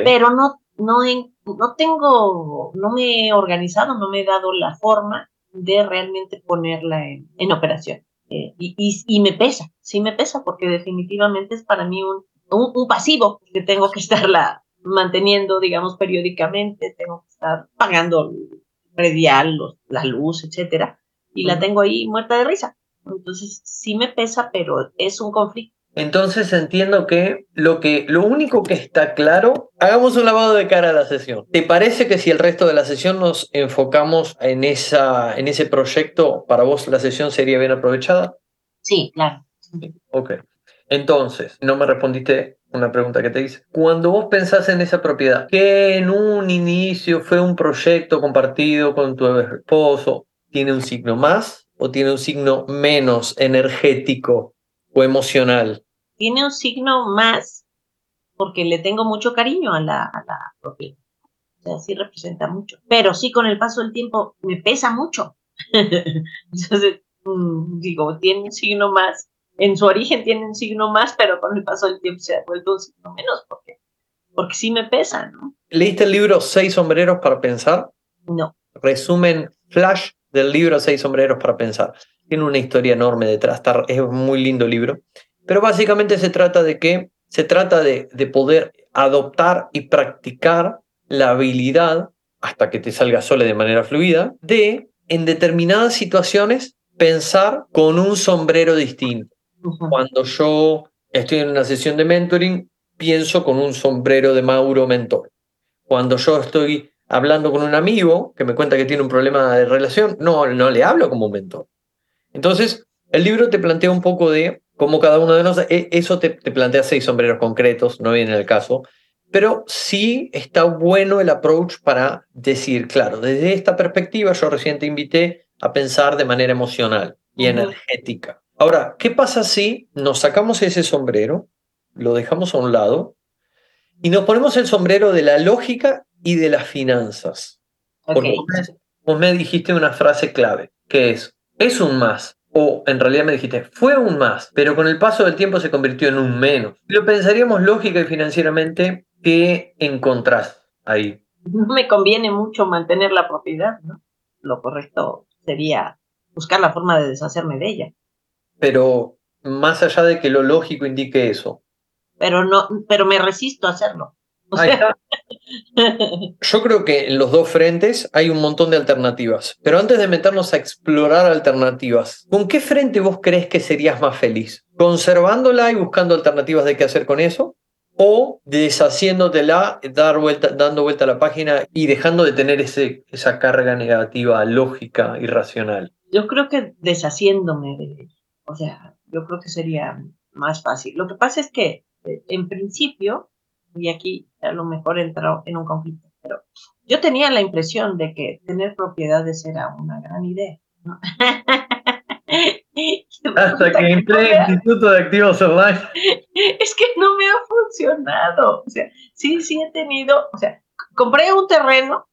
Pero 0.04 0.30
no, 0.30 0.60
no, 0.78 0.98
no 1.44 1.74
tengo, 1.76 2.70
no 2.74 2.90
me 2.92 3.26
he 3.28 3.32
organizado, 3.32 3.98
no 3.98 4.08
me 4.08 4.20
he 4.20 4.24
dado 4.24 4.52
la 4.52 4.76
forma 4.76 5.28
de 5.52 5.82
realmente 5.84 6.42
ponerla 6.46 7.04
en, 7.08 7.28
en 7.38 7.50
operación. 7.52 8.06
Eh, 8.30 8.54
y, 8.58 8.74
y, 8.78 9.04
y 9.08 9.20
me 9.20 9.32
pesa, 9.32 9.66
sí 9.80 10.00
me 10.00 10.12
pesa, 10.12 10.44
porque 10.44 10.68
definitivamente 10.68 11.54
es 11.56 11.64
para 11.64 11.84
mí 11.86 12.02
un, 12.02 12.24
un, 12.50 12.72
un 12.74 12.88
pasivo 12.88 13.40
que 13.52 13.62
tengo 13.62 13.90
que 13.90 14.00
estarla 14.06 14.64
manteniendo, 14.82 15.60
digamos, 15.60 15.96
periódicamente, 15.96 16.94
tengo 16.96 17.22
que 17.22 17.28
estar 17.30 17.68
pagando 17.76 18.30
el 18.30 18.62
predial, 18.94 19.56
los- 19.56 19.76
la 19.88 20.04
luz, 20.04 20.44
etcétera, 20.44 21.00
y 21.34 21.44
la 21.44 21.58
tengo 21.58 21.80
ahí 21.80 22.06
muerta 22.08 22.38
de 22.38 22.44
risa. 22.44 22.76
Entonces, 23.06 23.62
sí 23.64 23.96
me 23.96 24.08
pesa, 24.08 24.50
pero 24.52 24.92
es 24.96 25.20
un 25.20 25.32
conflicto. 25.32 25.76
Entonces 25.94 26.52
entiendo 26.52 27.06
que 27.06 27.46
lo, 27.52 27.80
que 27.80 28.06
lo 28.08 28.24
único 28.24 28.62
que 28.62 28.74
está 28.74 29.14
claro, 29.14 29.70
hagamos 29.78 30.16
un 30.16 30.24
lavado 30.24 30.54
de 30.54 30.68
cara 30.68 30.90
a 30.90 30.92
la 30.92 31.06
sesión. 31.06 31.46
¿Te 31.50 31.62
parece 31.62 32.06
que 32.06 32.18
si 32.18 32.30
el 32.30 32.38
resto 32.38 32.66
de 32.66 32.74
la 32.74 32.84
sesión 32.84 33.18
nos 33.18 33.48
enfocamos 33.52 34.36
en, 34.40 34.62
esa, 34.62 35.36
en 35.36 35.48
ese 35.48 35.66
proyecto, 35.66 36.44
para 36.46 36.62
vos 36.62 36.86
la 36.86 37.00
sesión 37.00 37.32
sería 37.32 37.58
bien 37.58 37.72
aprovechada? 37.72 38.36
Sí, 38.82 39.10
claro. 39.14 39.44
Ok. 40.12 40.32
Entonces, 40.88 41.56
no 41.60 41.76
me 41.76 41.86
respondiste 41.86 42.58
una 42.72 42.92
pregunta 42.92 43.22
que 43.22 43.30
te 43.30 43.42
hice. 43.42 43.62
Cuando 43.72 44.10
vos 44.10 44.26
pensás 44.30 44.68
en 44.68 44.80
esa 44.80 45.02
propiedad, 45.02 45.48
que 45.48 45.96
en 45.96 46.10
un 46.10 46.50
inicio 46.50 47.20
fue 47.20 47.40
un 47.40 47.56
proyecto 47.56 48.20
compartido 48.20 48.94
con 48.94 49.16
tu 49.16 49.38
esposo, 49.38 50.26
¿tiene 50.50 50.72
un 50.72 50.82
signo 50.82 51.16
más 51.16 51.66
o 51.78 51.90
tiene 51.90 52.12
un 52.12 52.18
signo 52.18 52.64
menos 52.68 53.34
energético 53.38 54.54
o 54.92 55.02
emocional? 55.02 55.84
tiene 56.20 56.44
un 56.44 56.50
signo 56.50 57.08
más 57.08 57.66
porque 58.36 58.66
le 58.66 58.78
tengo 58.78 59.06
mucho 59.06 59.32
cariño 59.32 59.72
a 59.72 59.80
la, 59.80 60.04
a 60.04 60.22
la 60.26 60.38
propiedad. 60.60 60.98
O 61.60 61.62
sea, 61.62 61.78
sí 61.78 61.94
representa 61.94 62.46
mucho. 62.46 62.76
Pero 62.88 63.14
sí, 63.14 63.32
con 63.32 63.46
el 63.46 63.58
paso 63.58 63.80
del 63.80 63.94
tiempo 63.94 64.36
me 64.42 64.56
pesa 64.58 64.94
mucho. 64.94 65.36
Entonces, 65.72 67.00
mm, 67.24 67.80
digo, 67.80 68.18
tiene 68.18 68.42
un 68.42 68.52
signo 68.52 68.92
más. 68.92 69.30
En 69.56 69.78
su 69.78 69.86
origen 69.86 70.22
tiene 70.22 70.44
un 70.44 70.54
signo 70.54 70.90
más, 70.92 71.14
pero 71.16 71.40
con 71.40 71.56
el 71.56 71.64
paso 71.64 71.86
del 71.86 72.02
tiempo 72.02 72.20
se 72.20 72.36
ha 72.36 72.44
vuelto 72.46 72.74
un 72.74 72.80
signo 72.80 73.14
menos 73.14 73.46
porque, 73.48 73.80
porque 74.34 74.54
sí 74.54 74.70
me 74.70 74.84
pesa, 74.84 75.30
¿no? 75.30 75.54
¿Leíste 75.70 76.04
el 76.04 76.12
libro 76.12 76.42
Seis 76.42 76.74
sombreros 76.74 77.18
para 77.22 77.40
pensar? 77.40 77.90
No. 78.26 78.54
Resumen 78.74 79.48
flash 79.70 80.10
del 80.32 80.52
libro 80.52 80.80
Seis 80.80 81.00
sombreros 81.00 81.38
para 81.40 81.56
pensar. 81.56 81.92
Tiene 82.28 82.44
una 82.44 82.58
historia 82.58 82.92
enorme 82.94 83.26
detrás, 83.26 83.56
está- 83.56 83.84
es 83.88 84.00
un 84.00 84.14
muy 84.14 84.42
lindo 84.42 84.66
libro. 84.66 84.98
Pero 85.46 85.60
básicamente 85.60 86.18
se 86.18 86.30
trata 86.30 86.62
de 86.62 86.78
que 86.78 87.08
se 87.28 87.44
trata 87.44 87.80
de, 87.82 88.08
de 88.12 88.26
poder 88.26 88.72
adoptar 88.92 89.68
y 89.72 89.82
practicar 89.82 90.78
la 91.08 91.30
habilidad, 91.30 92.08
hasta 92.40 92.70
que 92.70 92.78
te 92.80 92.92
salga 92.92 93.22
sola 93.22 93.44
de 93.44 93.54
manera 93.54 93.84
fluida, 93.84 94.32
de 94.40 94.88
en 95.08 95.24
determinadas 95.24 95.94
situaciones 95.94 96.74
pensar 96.96 97.64
con 97.72 97.98
un 97.98 98.16
sombrero 98.16 98.74
distinto. 98.76 99.34
Cuando 99.90 100.24
yo 100.24 100.84
estoy 101.12 101.38
en 101.38 101.50
una 101.50 101.64
sesión 101.64 101.96
de 101.96 102.04
mentoring, 102.04 102.70
pienso 102.96 103.44
con 103.44 103.58
un 103.58 103.74
sombrero 103.74 104.34
de 104.34 104.42
Mauro 104.42 104.86
mentor. 104.86 105.30
Cuando 105.84 106.16
yo 106.16 106.40
estoy 106.40 106.90
hablando 107.10 107.50
con 107.50 107.62
un 107.62 107.74
amigo 107.74 108.32
que 108.36 108.44
me 108.44 108.54
cuenta 108.54 108.76
que 108.76 108.84
tiene 108.84 109.02
un 109.02 109.08
problema 109.08 109.56
de 109.56 109.64
relación, 109.66 110.16
no, 110.20 110.46
no 110.46 110.70
le 110.70 110.84
hablo 110.84 111.10
como 111.10 111.26
un 111.26 111.32
mentor. 111.32 111.66
Entonces, 112.32 112.86
el 113.10 113.24
libro 113.24 113.50
te 113.50 113.58
plantea 113.58 113.90
un 113.90 114.00
poco 114.00 114.30
de 114.30 114.62
cómo 114.76 115.00
cada 115.00 115.18
uno 115.18 115.34
de 115.34 115.42
nosotros, 115.42 115.66
e- 115.70 115.88
eso 115.90 116.20
te, 116.20 116.30
te 116.30 116.52
plantea 116.52 116.84
seis 116.84 117.04
sombreros 117.04 117.38
concretos, 117.38 118.00
no 118.00 118.12
viene 118.12 118.36
el 118.36 118.46
caso, 118.46 118.82
pero 119.32 119.64
sí 119.66 120.30
está 120.32 120.62
bueno 120.62 121.20
el 121.20 121.28
approach 121.30 121.80
para 121.82 122.26
decir, 122.32 122.86
claro, 122.86 123.20
desde 123.20 123.54
esta 123.54 123.74
perspectiva 123.74 124.32
yo 124.32 124.48
recién 124.48 124.78
te 124.78 124.86
invité 124.86 125.48
a 125.60 125.72
pensar 125.72 126.16
de 126.16 126.24
manera 126.24 126.52
emocional 126.52 127.16
y 127.36 127.46
energética. 127.46 128.40
Ahora, 128.56 128.94
¿qué 128.98 129.10
pasa 129.10 129.42
si 129.42 129.88
nos 129.94 130.20
sacamos 130.20 130.62
ese 130.62 130.84
sombrero, 130.84 131.48
lo 131.94 132.14
dejamos 132.14 132.54
a 132.54 132.58
un 132.58 132.70
lado 132.70 133.16
y 134.00 134.10
nos 134.10 134.24
ponemos 134.24 134.56
el 134.56 134.66
sombrero 134.66 135.12
de 135.12 135.22
la 135.22 135.38
lógica 135.38 136.04
y 136.22 136.36
de 136.36 136.50
las 136.50 136.66
finanzas? 136.66 137.60
Porque 138.04 138.34
vos, 139.04 139.18
me, 139.18 139.32
dijiste 139.32 139.72
una 139.72 139.90
frase 139.90 140.32
clave, 140.32 140.70
que 140.88 141.10
es, 141.10 141.34
es 141.58 141.80
un 141.80 141.98
más. 141.98 142.36
O 142.52 142.82
en 142.86 142.98
realidad 142.98 143.24
me 143.24 143.32
dijiste, 143.32 143.62
fue 143.64 143.96
un 143.96 144.18
más, 144.18 144.50
pero 144.54 144.74
con 144.74 144.88
el 144.88 144.98
paso 144.98 145.24
del 145.24 145.36
tiempo 145.36 145.60
se 145.60 145.70
convirtió 145.70 146.08
en 146.08 146.18
un 146.18 146.40
menos. 146.40 146.76
Lo 146.86 147.04
pensaríamos 147.04 147.62
lógica 147.62 148.00
y 148.00 148.04
financieramente, 148.04 149.06
¿qué 149.22 149.74
encontrás 149.78 150.66
ahí? 150.84 151.22
No 151.44 151.72
me 151.72 151.86
conviene 151.86 152.32
mucho 152.32 152.66
mantener 152.66 153.12
la 153.12 153.28
propiedad, 153.28 153.78
¿no? 153.82 154.02
Lo 154.40 154.60
correcto 154.62 155.26
sería 155.44 156.00
buscar 156.34 156.60
la 156.60 156.72
forma 156.72 156.98
de 156.98 157.08
deshacerme 157.08 157.58
de 157.58 157.68
ella. 157.68 157.92
Pero 158.58 159.18
más 159.42 159.82
allá 159.84 160.02
de 160.02 160.18
que 160.18 160.28
lo 160.28 160.42
lógico 160.42 160.86
indique 160.86 161.30
eso, 161.30 161.62
pero 162.20 162.44
no, 162.44 162.68
pero 162.86 163.06
me 163.06 163.18
resisto 163.18 163.66
a 163.66 163.70
hacerlo. 163.70 164.14
Yo 166.40 166.62
creo 166.62 166.84
que 166.84 167.06
en 167.06 167.18
los 167.18 167.32
dos 167.32 167.48
frentes 167.48 168.08
hay 168.12 168.30
un 168.30 168.40
montón 168.40 168.70
de 168.70 168.76
alternativas. 168.76 169.58
Pero 169.62 169.78
antes 169.78 169.98
de 169.98 170.08
meternos 170.08 170.52
a 170.52 170.56
explorar 170.56 171.26
alternativas, 171.26 172.26
¿con 172.30 172.48
qué 172.48 172.60
frente 172.60 173.00
vos 173.00 173.20
crees 173.22 173.46
que 173.46 173.60
serías 173.60 174.00
más 174.00 174.16
feliz? 174.16 174.64
¿Conservándola 174.76 175.70
y 175.70 175.76
buscando 175.76 176.14
alternativas 176.14 176.64
de 176.64 176.76
qué 176.76 176.84
hacer 176.84 177.06
con 177.06 177.20
eso? 177.20 177.56
¿O 177.96 178.40
deshaciéndotela, 178.44 179.80
dar 179.92 180.18
vuelta, 180.18 180.48
dando 180.48 180.82
vuelta 180.82 181.04
a 181.04 181.08
la 181.08 181.18
página 181.18 181.64
y 181.74 181.86
dejando 181.86 182.24
de 182.24 182.32
tener 182.32 182.60
ese, 182.60 183.04
esa 183.08 183.38
carga 183.38 183.76
negativa, 183.76 184.44
lógica 184.44 185.18
y 185.20 185.26
racional? 185.26 185.92
Yo 186.10 186.26
creo 186.26 186.48
que 186.48 186.74
deshaciéndome 186.78 187.76
de 187.78 188.08
O 188.46 188.54
sea, 188.54 188.96
yo 189.06 189.26
creo 189.26 189.40
que 189.40 189.48
sería 189.48 190.02
más 190.32 190.62
fácil. 190.62 190.94
Lo 190.96 191.06
que 191.08 191.14
pasa 191.14 191.40
es 191.40 191.50
que, 191.50 191.84
eh, 192.04 192.22
en 192.28 192.48
principio, 192.48 193.30
y 193.74 193.88
aquí 193.88 194.28
a 194.40 194.52
lo 194.52 194.64
mejor 194.64 194.98
entró 194.98 195.42
en 195.46 195.56
un 195.56 195.64
conflicto, 195.64 196.08
pero 196.22 196.42
yo 196.84 197.00
tenía 197.00 197.30
la 197.30 197.40
impresión 197.40 197.96
de 197.96 198.14
que 198.14 198.40
tener 198.46 198.74
propiedades 198.74 199.44
era 199.46 199.74
una 199.78 200.00
gran 200.00 200.24
idea. 200.24 200.58
Hasta 203.36 203.72
que 203.72 203.92
entré 203.92 204.34
en 204.34 204.50
Instituto 204.52 204.90
de 204.90 204.98
Activos 204.98 205.42
Online. 205.42 205.78
Es 206.58 206.74
que 206.74 206.84
no 206.96 207.16
me 207.16 207.26
ha 207.26 207.34
funcionado. 207.46 208.62
O 208.66 208.70
sea, 208.70 208.90
sí, 209.14 209.42
sí 209.42 209.60
he 209.60 209.70
tenido, 209.72 210.28
o 210.32 210.38
sea, 210.38 210.62
compré 210.94 211.32
un 211.32 211.46
terreno, 211.46 212.06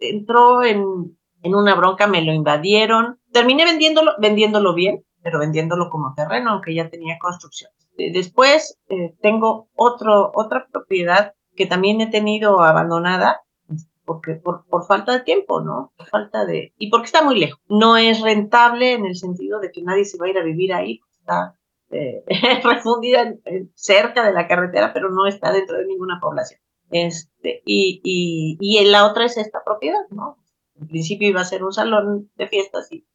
entró 0.00 0.64
en, 0.64 1.16
en 1.42 1.54
una 1.54 1.74
bronca, 1.74 2.06
me 2.06 2.22
lo 2.22 2.32
invadieron, 2.32 3.20
terminé 3.32 3.64
vendiéndolo, 3.64 4.12
vendiéndolo 4.18 4.74
bien, 4.74 5.04
pero 5.22 5.38
vendiéndolo 5.38 5.90
como 5.90 6.14
terreno, 6.14 6.52
aunque 6.52 6.74
ya 6.74 6.88
tenía 6.88 7.18
construcción. 7.18 7.70
Eh, 7.96 8.12
después 8.12 8.78
eh, 8.88 9.14
tengo 9.20 9.68
otro, 9.74 10.32
otra 10.34 10.66
propiedad 10.72 11.34
que 11.54 11.66
también 11.66 12.00
he 12.00 12.10
tenido 12.10 12.60
abandonada 12.60 13.42
porque 14.04 14.34
por, 14.34 14.66
por, 14.66 14.86
falta 14.86 15.12
de 15.12 15.20
tiempo, 15.20 15.62
¿no? 15.62 15.92
Falta 16.10 16.44
de... 16.44 16.74
Y 16.76 16.90
porque 16.90 17.06
está 17.06 17.22
muy 17.22 17.38
lejos. 17.38 17.58
No 17.68 17.96
es 17.96 18.20
rentable 18.20 18.92
en 18.92 19.06
el 19.06 19.16
sentido 19.16 19.60
de 19.60 19.70
que 19.70 19.82
nadie 19.82 20.04
se 20.04 20.18
va 20.18 20.26
a 20.26 20.28
ir 20.28 20.38
a 20.38 20.44
vivir 20.44 20.74
ahí, 20.74 21.00
está 21.18 21.56
eh, 21.90 22.22
refundida 22.64 23.34
cerca 23.74 24.26
de 24.26 24.32
la 24.32 24.46
carretera, 24.46 24.92
pero 24.92 25.10
no 25.10 25.26
está 25.26 25.52
dentro 25.52 25.78
de 25.78 25.86
ninguna 25.86 26.18
población. 26.20 26.60
Este, 26.90 27.62
y, 27.64 28.00
y, 28.04 28.58
y 28.60 28.84
la 28.84 29.06
otra 29.06 29.24
es 29.24 29.38
esta 29.38 29.62
propiedad, 29.64 30.06
¿no? 30.10 30.36
En 30.76 30.86
principio 30.86 31.28
iba 31.28 31.40
a 31.40 31.44
ser 31.44 31.64
un 31.64 31.72
salón 31.72 32.30
de 32.36 32.46
fiestas 32.46 32.90
y, 32.92 33.06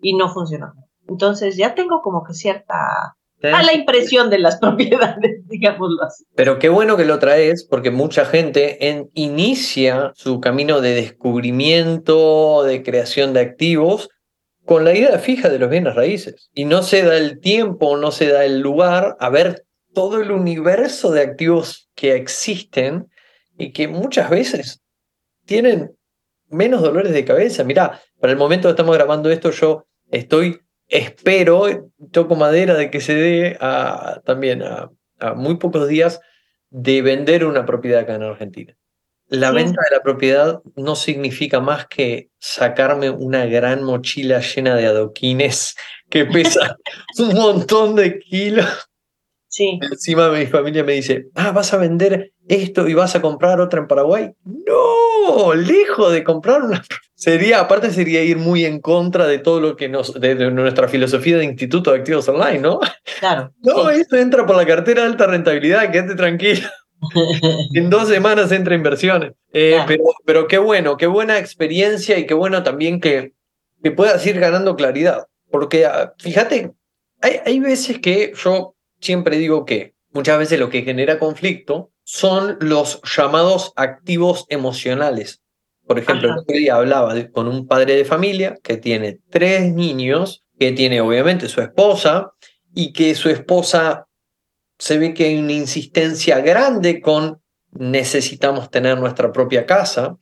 y 0.00 0.14
no 0.14 0.28
funcionó. 0.28 0.74
Entonces 1.08 1.56
ya 1.56 1.74
tengo 1.74 2.02
como 2.02 2.24
que 2.24 2.34
cierta 2.34 3.16
a 3.52 3.62
la 3.62 3.72
impresión 3.74 4.30
de 4.30 4.38
las 4.38 4.56
propiedades, 4.60 5.46
digámoslo 5.46 6.02
así. 6.02 6.24
Pero 6.34 6.58
qué 6.58 6.68
bueno 6.68 6.96
que 6.96 7.04
lo 7.04 7.18
traes, 7.18 7.64
porque 7.64 7.90
mucha 7.90 8.24
gente 8.24 8.88
en, 8.88 9.10
inicia 9.14 10.12
su 10.14 10.40
camino 10.40 10.80
de 10.80 10.94
descubrimiento, 10.94 12.62
de 12.64 12.82
creación 12.82 13.32
de 13.32 13.40
activos, 13.40 14.08
con 14.64 14.84
la 14.84 14.94
idea 14.94 15.18
fija 15.18 15.48
de 15.48 15.58
los 15.58 15.70
bienes 15.70 15.94
raíces. 15.94 16.50
Y 16.54 16.64
no 16.64 16.82
se 16.82 17.02
da 17.02 17.16
el 17.16 17.40
tiempo, 17.40 17.96
no 17.96 18.10
se 18.10 18.28
da 18.28 18.44
el 18.44 18.60
lugar 18.60 19.16
a 19.20 19.30
ver 19.30 19.64
todo 19.94 20.20
el 20.20 20.30
universo 20.30 21.10
de 21.12 21.22
activos 21.22 21.88
que 21.94 22.14
existen 22.14 23.06
y 23.56 23.72
que 23.72 23.88
muchas 23.88 24.28
veces 24.28 24.82
tienen 25.46 25.96
menos 26.48 26.82
dolores 26.82 27.12
de 27.12 27.24
cabeza. 27.24 27.64
Mirá, 27.64 28.02
para 28.20 28.32
el 28.32 28.38
momento 28.38 28.68
que 28.68 28.72
estamos 28.72 28.94
grabando 28.94 29.30
esto, 29.30 29.50
yo 29.50 29.86
estoy 30.10 30.60
espero, 30.88 31.90
toco 32.12 32.36
madera 32.36 32.74
de 32.74 32.90
que 32.90 33.00
se 33.00 33.14
dé 33.14 33.56
a, 33.60 34.20
también 34.24 34.62
a, 34.62 34.90
muy 35.34 35.56
pocos 35.56 35.88
días 35.88 36.20
de 36.70 37.02
vender 37.02 37.44
una 37.44 37.64
propiedad 37.64 38.00
acá 38.00 38.14
en 38.14 38.22
Argentina. 38.22 38.76
La 39.28 39.50
venta 39.50 39.80
de 39.90 39.96
la 39.96 40.02
propiedad 40.02 40.62
no 40.76 40.94
significa 40.94 41.58
más 41.58 41.88
que 41.88 42.28
sacarme 42.38 43.10
una 43.10 43.46
gran 43.46 43.82
mochila 43.82 44.40
llena 44.40 44.76
de 44.76 44.86
adoquines 44.86 45.74
que 46.08 46.26
pesa 46.26 46.76
un 47.18 47.34
montón 47.34 47.96
de 47.96 48.20
kilos. 48.20 48.88
Sí. 49.56 49.80
Encima 49.80 50.28
mi 50.28 50.44
familia 50.44 50.84
me 50.84 50.92
dice, 50.92 51.28
ah, 51.34 51.50
vas 51.50 51.72
a 51.72 51.78
vender 51.78 52.34
esto 52.46 52.86
y 52.88 52.92
vas 52.92 53.16
a 53.16 53.22
comprar 53.22 53.58
otra 53.58 53.80
en 53.80 53.86
Paraguay. 53.86 54.30
No, 54.44 55.54
lejos 55.54 56.12
de 56.12 56.22
comprar 56.24 56.60
una 56.60 56.84
sería, 57.14 57.60
aparte 57.60 57.90
sería 57.90 58.22
ir 58.22 58.36
muy 58.36 58.66
en 58.66 58.82
contra 58.82 59.26
de 59.26 59.38
todo 59.38 59.60
lo 59.60 59.74
que 59.74 59.88
nos, 59.88 60.12
de, 60.20 60.50
nuestra 60.50 60.88
filosofía 60.88 61.38
de 61.38 61.46
Instituto 61.46 61.90
de 61.90 62.00
Activos 62.00 62.28
Online, 62.28 62.58
¿no? 62.58 62.80
Claro. 63.18 63.50
No, 63.62 63.88
esto 63.88 64.16
entra 64.16 64.44
por 64.44 64.56
la 64.56 64.66
cartera 64.66 65.00
de 65.00 65.08
alta 65.08 65.26
rentabilidad, 65.26 65.90
quédate 65.90 66.16
tranquilo. 66.16 66.68
en 67.72 67.88
dos 67.88 68.08
semanas 68.08 68.52
entra 68.52 68.74
inversiones. 68.74 69.32
Eh, 69.54 69.78
pero, 69.86 70.04
pero 70.26 70.48
qué 70.48 70.58
bueno, 70.58 70.98
qué 70.98 71.06
buena 71.06 71.38
experiencia 71.38 72.18
y 72.18 72.26
qué 72.26 72.34
bueno 72.34 72.62
también 72.62 73.00
que, 73.00 73.32
que 73.82 73.90
puedas 73.90 74.26
ir 74.26 74.38
ganando 74.38 74.76
claridad. 74.76 75.28
Porque 75.50 75.86
ah, 75.86 76.12
fíjate, 76.18 76.72
hay, 77.22 77.40
hay 77.46 77.58
veces 77.58 78.00
que 78.00 78.34
yo 78.36 78.75
siempre 79.00 79.38
digo 79.38 79.64
que 79.64 79.94
muchas 80.12 80.38
veces 80.38 80.58
lo 80.58 80.70
que 80.70 80.82
genera 80.82 81.18
conflicto 81.18 81.90
son 82.04 82.56
los 82.60 83.00
llamados 83.02 83.72
activos 83.76 84.46
emocionales. 84.48 85.42
Por 85.86 85.98
ejemplo, 85.98 86.28
el 86.28 86.38
otro 86.38 86.56
día 86.56 86.76
hablaba 86.76 87.14
con 87.30 87.48
un 87.48 87.66
padre 87.66 87.94
de 87.94 88.04
familia 88.04 88.56
que 88.62 88.76
tiene 88.76 89.20
tres 89.30 89.72
niños, 89.72 90.44
que 90.58 90.72
tiene 90.72 91.00
obviamente 91.00 91.48
su 91.48 91.60
esposa 91.60 92.32
y 92.74 92.92
que 92.92 93.14
su 93.14 93.28
esposa 93.28 94.06
se 94.78 94.98
ve 94.98 95.14
que 95.14 95.26
hay 95.26 95.38
una 95.38 95.52
insistencia 95.52 96.40
grande 96.40 97.00
con 97.00 97.40
necesitamos 97.72 98.70
tener 98.70 98.98
nuestra 98.98 99.32
propia 99.32 99.66
casa. 99.66 100.16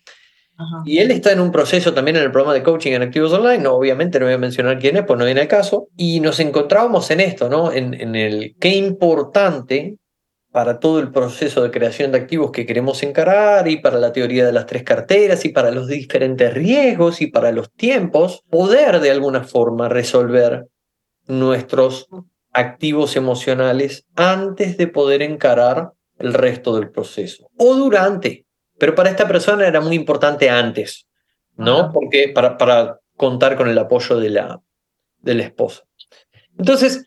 Y 0.84 0.98
él 0.98 1.10
está 1.10 1.32
en 1.32 1.40
un 1.40 1.50
proceso 1.50 1.92
también 1.94 2.16
en 2.16 2.22
el 2.22 2.30
programa 2.30 2.54
de 2.54 2.62
coaching 2.62 2.92
en 2.92 3.02
Activos 3.02 3.32
Online, 3.32 3.58
no, 3.58 3.74
obviamente 3.74 4.20
no 4.20 4.26
voy 4.26 4.34
a 4.34 4.38
mencionar 4.38 4.78
quién 4.78 4.96
es, 4.96 5.04
pues 5.04 5.18
no 5.18 5.24
viene 5.24 5.42
el 5.42 5.48
caso, 5.48 5.88
y 5.96 6.20
nos 6.20 6.38
encontrábamos 6.38 7.10
en 7.10 7.20
esto, 7.20 7.48
¿no? 7.48 7.72
En, 7.72 7.94
en 7.94 8.14
el 8.14 8.54
qué 8.60 8.68
importante 8.68 9.96
para 10.54 10.78
todo 10.78 11.00
el 11.00 11.10
proceso 11.10 11.64
de 11.64 11.72
creación 11.72 12.12
de 12.12 12.18
activos 12.18 12.52
que 12.52 12.64
queremos 12.64 13.02
encarar 13.02 13.66
y 13.66 13.78
para 13.78 13.98
la 13.98 14.12
teoría 14.12 14.46
de 14.46 14.52
las 14.52 14.66
tres 14.66 14.84
carteras 14.84 15.44
y 15.44 15.48
para 15.48 15.72
los 15.72 15.88
diferentes 15.88 16.54
riesgos 16.54 17.20
y 17.20 17.26
para 17.26 17.50
los 17.50 17.72
tiempos, 17.72 18.44
poder 18.48 19.00
de 19.00 19.10
alguna 19.10 19.42
forma 19.42 19.88
resolver 19.88 20.66
nuestros 21.26 22.06
activos 22.52 23.16
emocionales 23.16 24.06
antes 24.14 24.76
de 24.76 24.86
poder 24.86 25.22
encarar 25.22 25.90
el 26.18 26.32
resto 26.32 26.76
del 26.76 26.88
proceso 26.88 27.48
o 27.58 27.74
durante. 27.74 28.43
Pero 28.84 28.94
para 28.94 29.08
esta 29.08 29.26
persona 29.26 29.66
era 29.66 29.80
muy 29.80 29.96
importante 29.96 30.50
antes, 30.50 31.06
¿no? 31.56 31.90
Porque 31.90 32.28
para, 32.28 32.58
para 32.58 33.00
contar 33.16 33.56
con 33.56 33.70
el 33.70 33.78
apoyo 33.78 34.18
de 34.18 34.28
la, 34.28 34.60
de 35.22 35.34
la 35.34 35.44
esposa. 35.44 35.84
Entonces, 36.58 37.06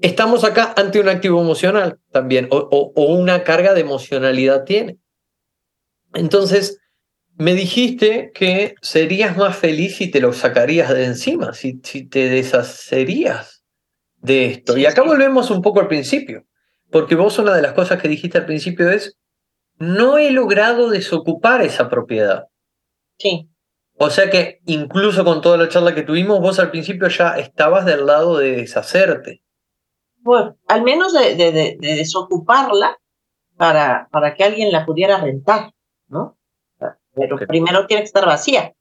estamos 0.00 0.44
acá 0.44 0.72
ante 0.78 0.98
un 0.98 1.10
activo 1.10 1.38
emocional 1.38 1.98
también, 2.10 2.48
o, 2.50 2.90
una 2.96 3.44
carga 3.44 3.74
de 3.74 3.82
emocionalidad 3.82 4.64
tiene. 4.64 4.96
Entonces, 6.14 6.78
me 7.36 7.52
dijiste 7.52 8.30
que 8.32 8.74
serías 8.80 9.36
más 9.36 9.58
feliz 9.58 9.96
si 9.96 10.10
te 10.10 10.20
lo 10.20 10.32
sacarías 10.32 10.88
de 10.88 11.04
encima, 11.04 11.52
si, 11.52 11.82
si 11.84 12.08
te 12.08 12.30
deshacerías 12.30 13.62
de 14.22 14.46
esto. 14.46 14.78
y 14.78 14.86
acá 14.86 15.02
volvemos 15.02 15.50
un 15.50 15.60
poco 15.60 15.80
al 15.80 15.88
principio, 15.88 16.46
porque 16.90 17.14
vos 17.14 17.38
una 17.38 17.54
de 17.54 17.60
las 17.60 17.74
cosas 17.74 18.00
que 18.00 18.08
dijiste 18.08 18.38
al 18.38 18.46
principio 18.46 18.90
es, 18.90 19.19
no 19.80 20.18
he 20.18 20.30
logrado 20.30 20.88
desocupar 20.88 21.62
esa 21.62 21.88
propiedad. 21.88 22.46
Sí. 23.18 23.50
O 23.98 24.08
sea 24.08 24.30
que 24.30 24.60
incluso 24.66 25.24
con 25.24 25.40
toda 25.40 25.58
la 25.58 25.68
charla 25.68 25.94
que 25.94 26.02
tuvimos, 26.02 26.40
vos 26.40 26.60
al 26.60 26.70
principio 26.70 27.08
ya 27.08 27.36
estabas 27.38 27.84
del 27.84 28.06
lado 28.06 28.38
de 28.38 28.52
deshacerte 28.56 29.42
bueno, 30.22 30.56
al 30.68 30.82
menos 30.82 31.12
de, 31.12 31.76
desocuparla 31.80 32.98
para, 33.56 34.08
para 34.10 34.34
que 34.34 34.44
alguien 34.44 34.72
la 34.72 34.86
pudiera 34.86 35.18
rentar, 35.18 35.72
¿no? 36.08 36.36
Pero 37.14 37.36
primero 37.36 37.86
tiene 37.86 38.02
que 38.02 38.06
estar 38.06 38.24
vacía. 38.24 38.74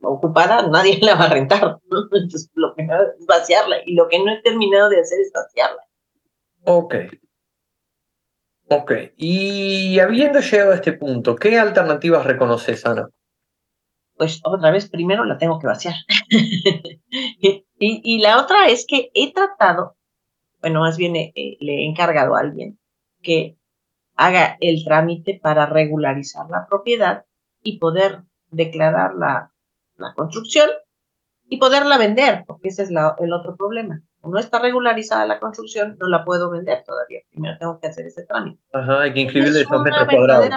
ocupada, 0.00 0.66
nadie 0.68 0.98
la 1.02 1.14
va 1.14 1.24
a 1.24 1.30
rentar. 1.30 1.78
Entonces, 1.90 2.50
lo 2.54 2.74
primero 2.74 3.02
es 3.18 3.26
vaciarla. 3.26 3.76
Y 3.84 3.94
lo 3.94 4.08
que 4.08 4.18
no 4.18 4.32
he 4.32 4.40
terminado 4.42 4.88
de 4.88 5.00
hacer 5.00 5.20
es 5.20 5.30
vaciarla. 5.32 5.82
Ok. 6.64 6.94
Ok. 8.72 8.92
Y 9.16 9.98
habiendo 9.98 10.38
llegado 10.38 10.70
a 10.70 10.76
este 10.76 10.92
punto, 10.92 11.34
¿qué 11.34 11.58
alternativas 11.58 12.24
reconoces, 12.24 12.86
Ana? 12.86 13.08
Pues 14.16 14.40
otra 14.44 14.70
vez, 14.70 14.88
primero 14.88 15.24
la 15.24 15.38
tengo 15.38 15.58
que 15.58 15.66
vaciar. 15.66 15.94
Y, 17.82 18.20
la 18.20 18.38
otra 18.38 18.68
es 18.68 18.84
que 18.86 19.10
he 19.14 19.32
tratado, 19.32 19.96
bueno, 20.60 20.80
más 20.80 20.98
bien 20.98 21.16
eh, 21.16 21.32
le 21.34 21.76
he 21.76 21.86
encargado 21.86 22.36
a 22.36 22.40
alguien 22.40 22.78
que 23.22 23.56
haga 24.16 24.58
el 24.60 24.84
trámite 24.84 25.40
para 25.42 25.64
regularizar 25.64 26.50
la 26.50 26.66
propiedad 26.68 27.24
y 27.62 27.78
poder 27.78 28.24
declarar 28.50 29.14
la, 29.14 29.54
la 29.96 30.12
construcción 30.12 30.68
y 31.48 31.56
poderla 31.56 31.96
vender, 31.96 32.44
porque 32.46 32.68
ese 32.68 32.82
es 32.82 32.90
el 32.90 33.32
otro 33.32 33.56
problema. 33.56 34.02
No 34.22 34.38
está 34.38 34.58
regularizada 34.58 35.26
la 35.26 35.40
construcción, 35.40 35.96
no 35.98 36.08
la 36.08 36.24
puedo 36.24 36.50
vender 36.50 36.82
todavía. 36.84 37.20
Primero 37.30 37.56
tengo 37.58 37.80
que 37.80 37.88
hacer 37.88 38.06
ese 38.06 38.24
trámite. 38.24 38.62
Ajá, 38.72 39.02
hay 39.02 39.12
que 39.14 39.20
inscribir 39.20 39.48
esos 39.48 39.82
metros 39.82 40.06
cuadrados. 40.08 40.48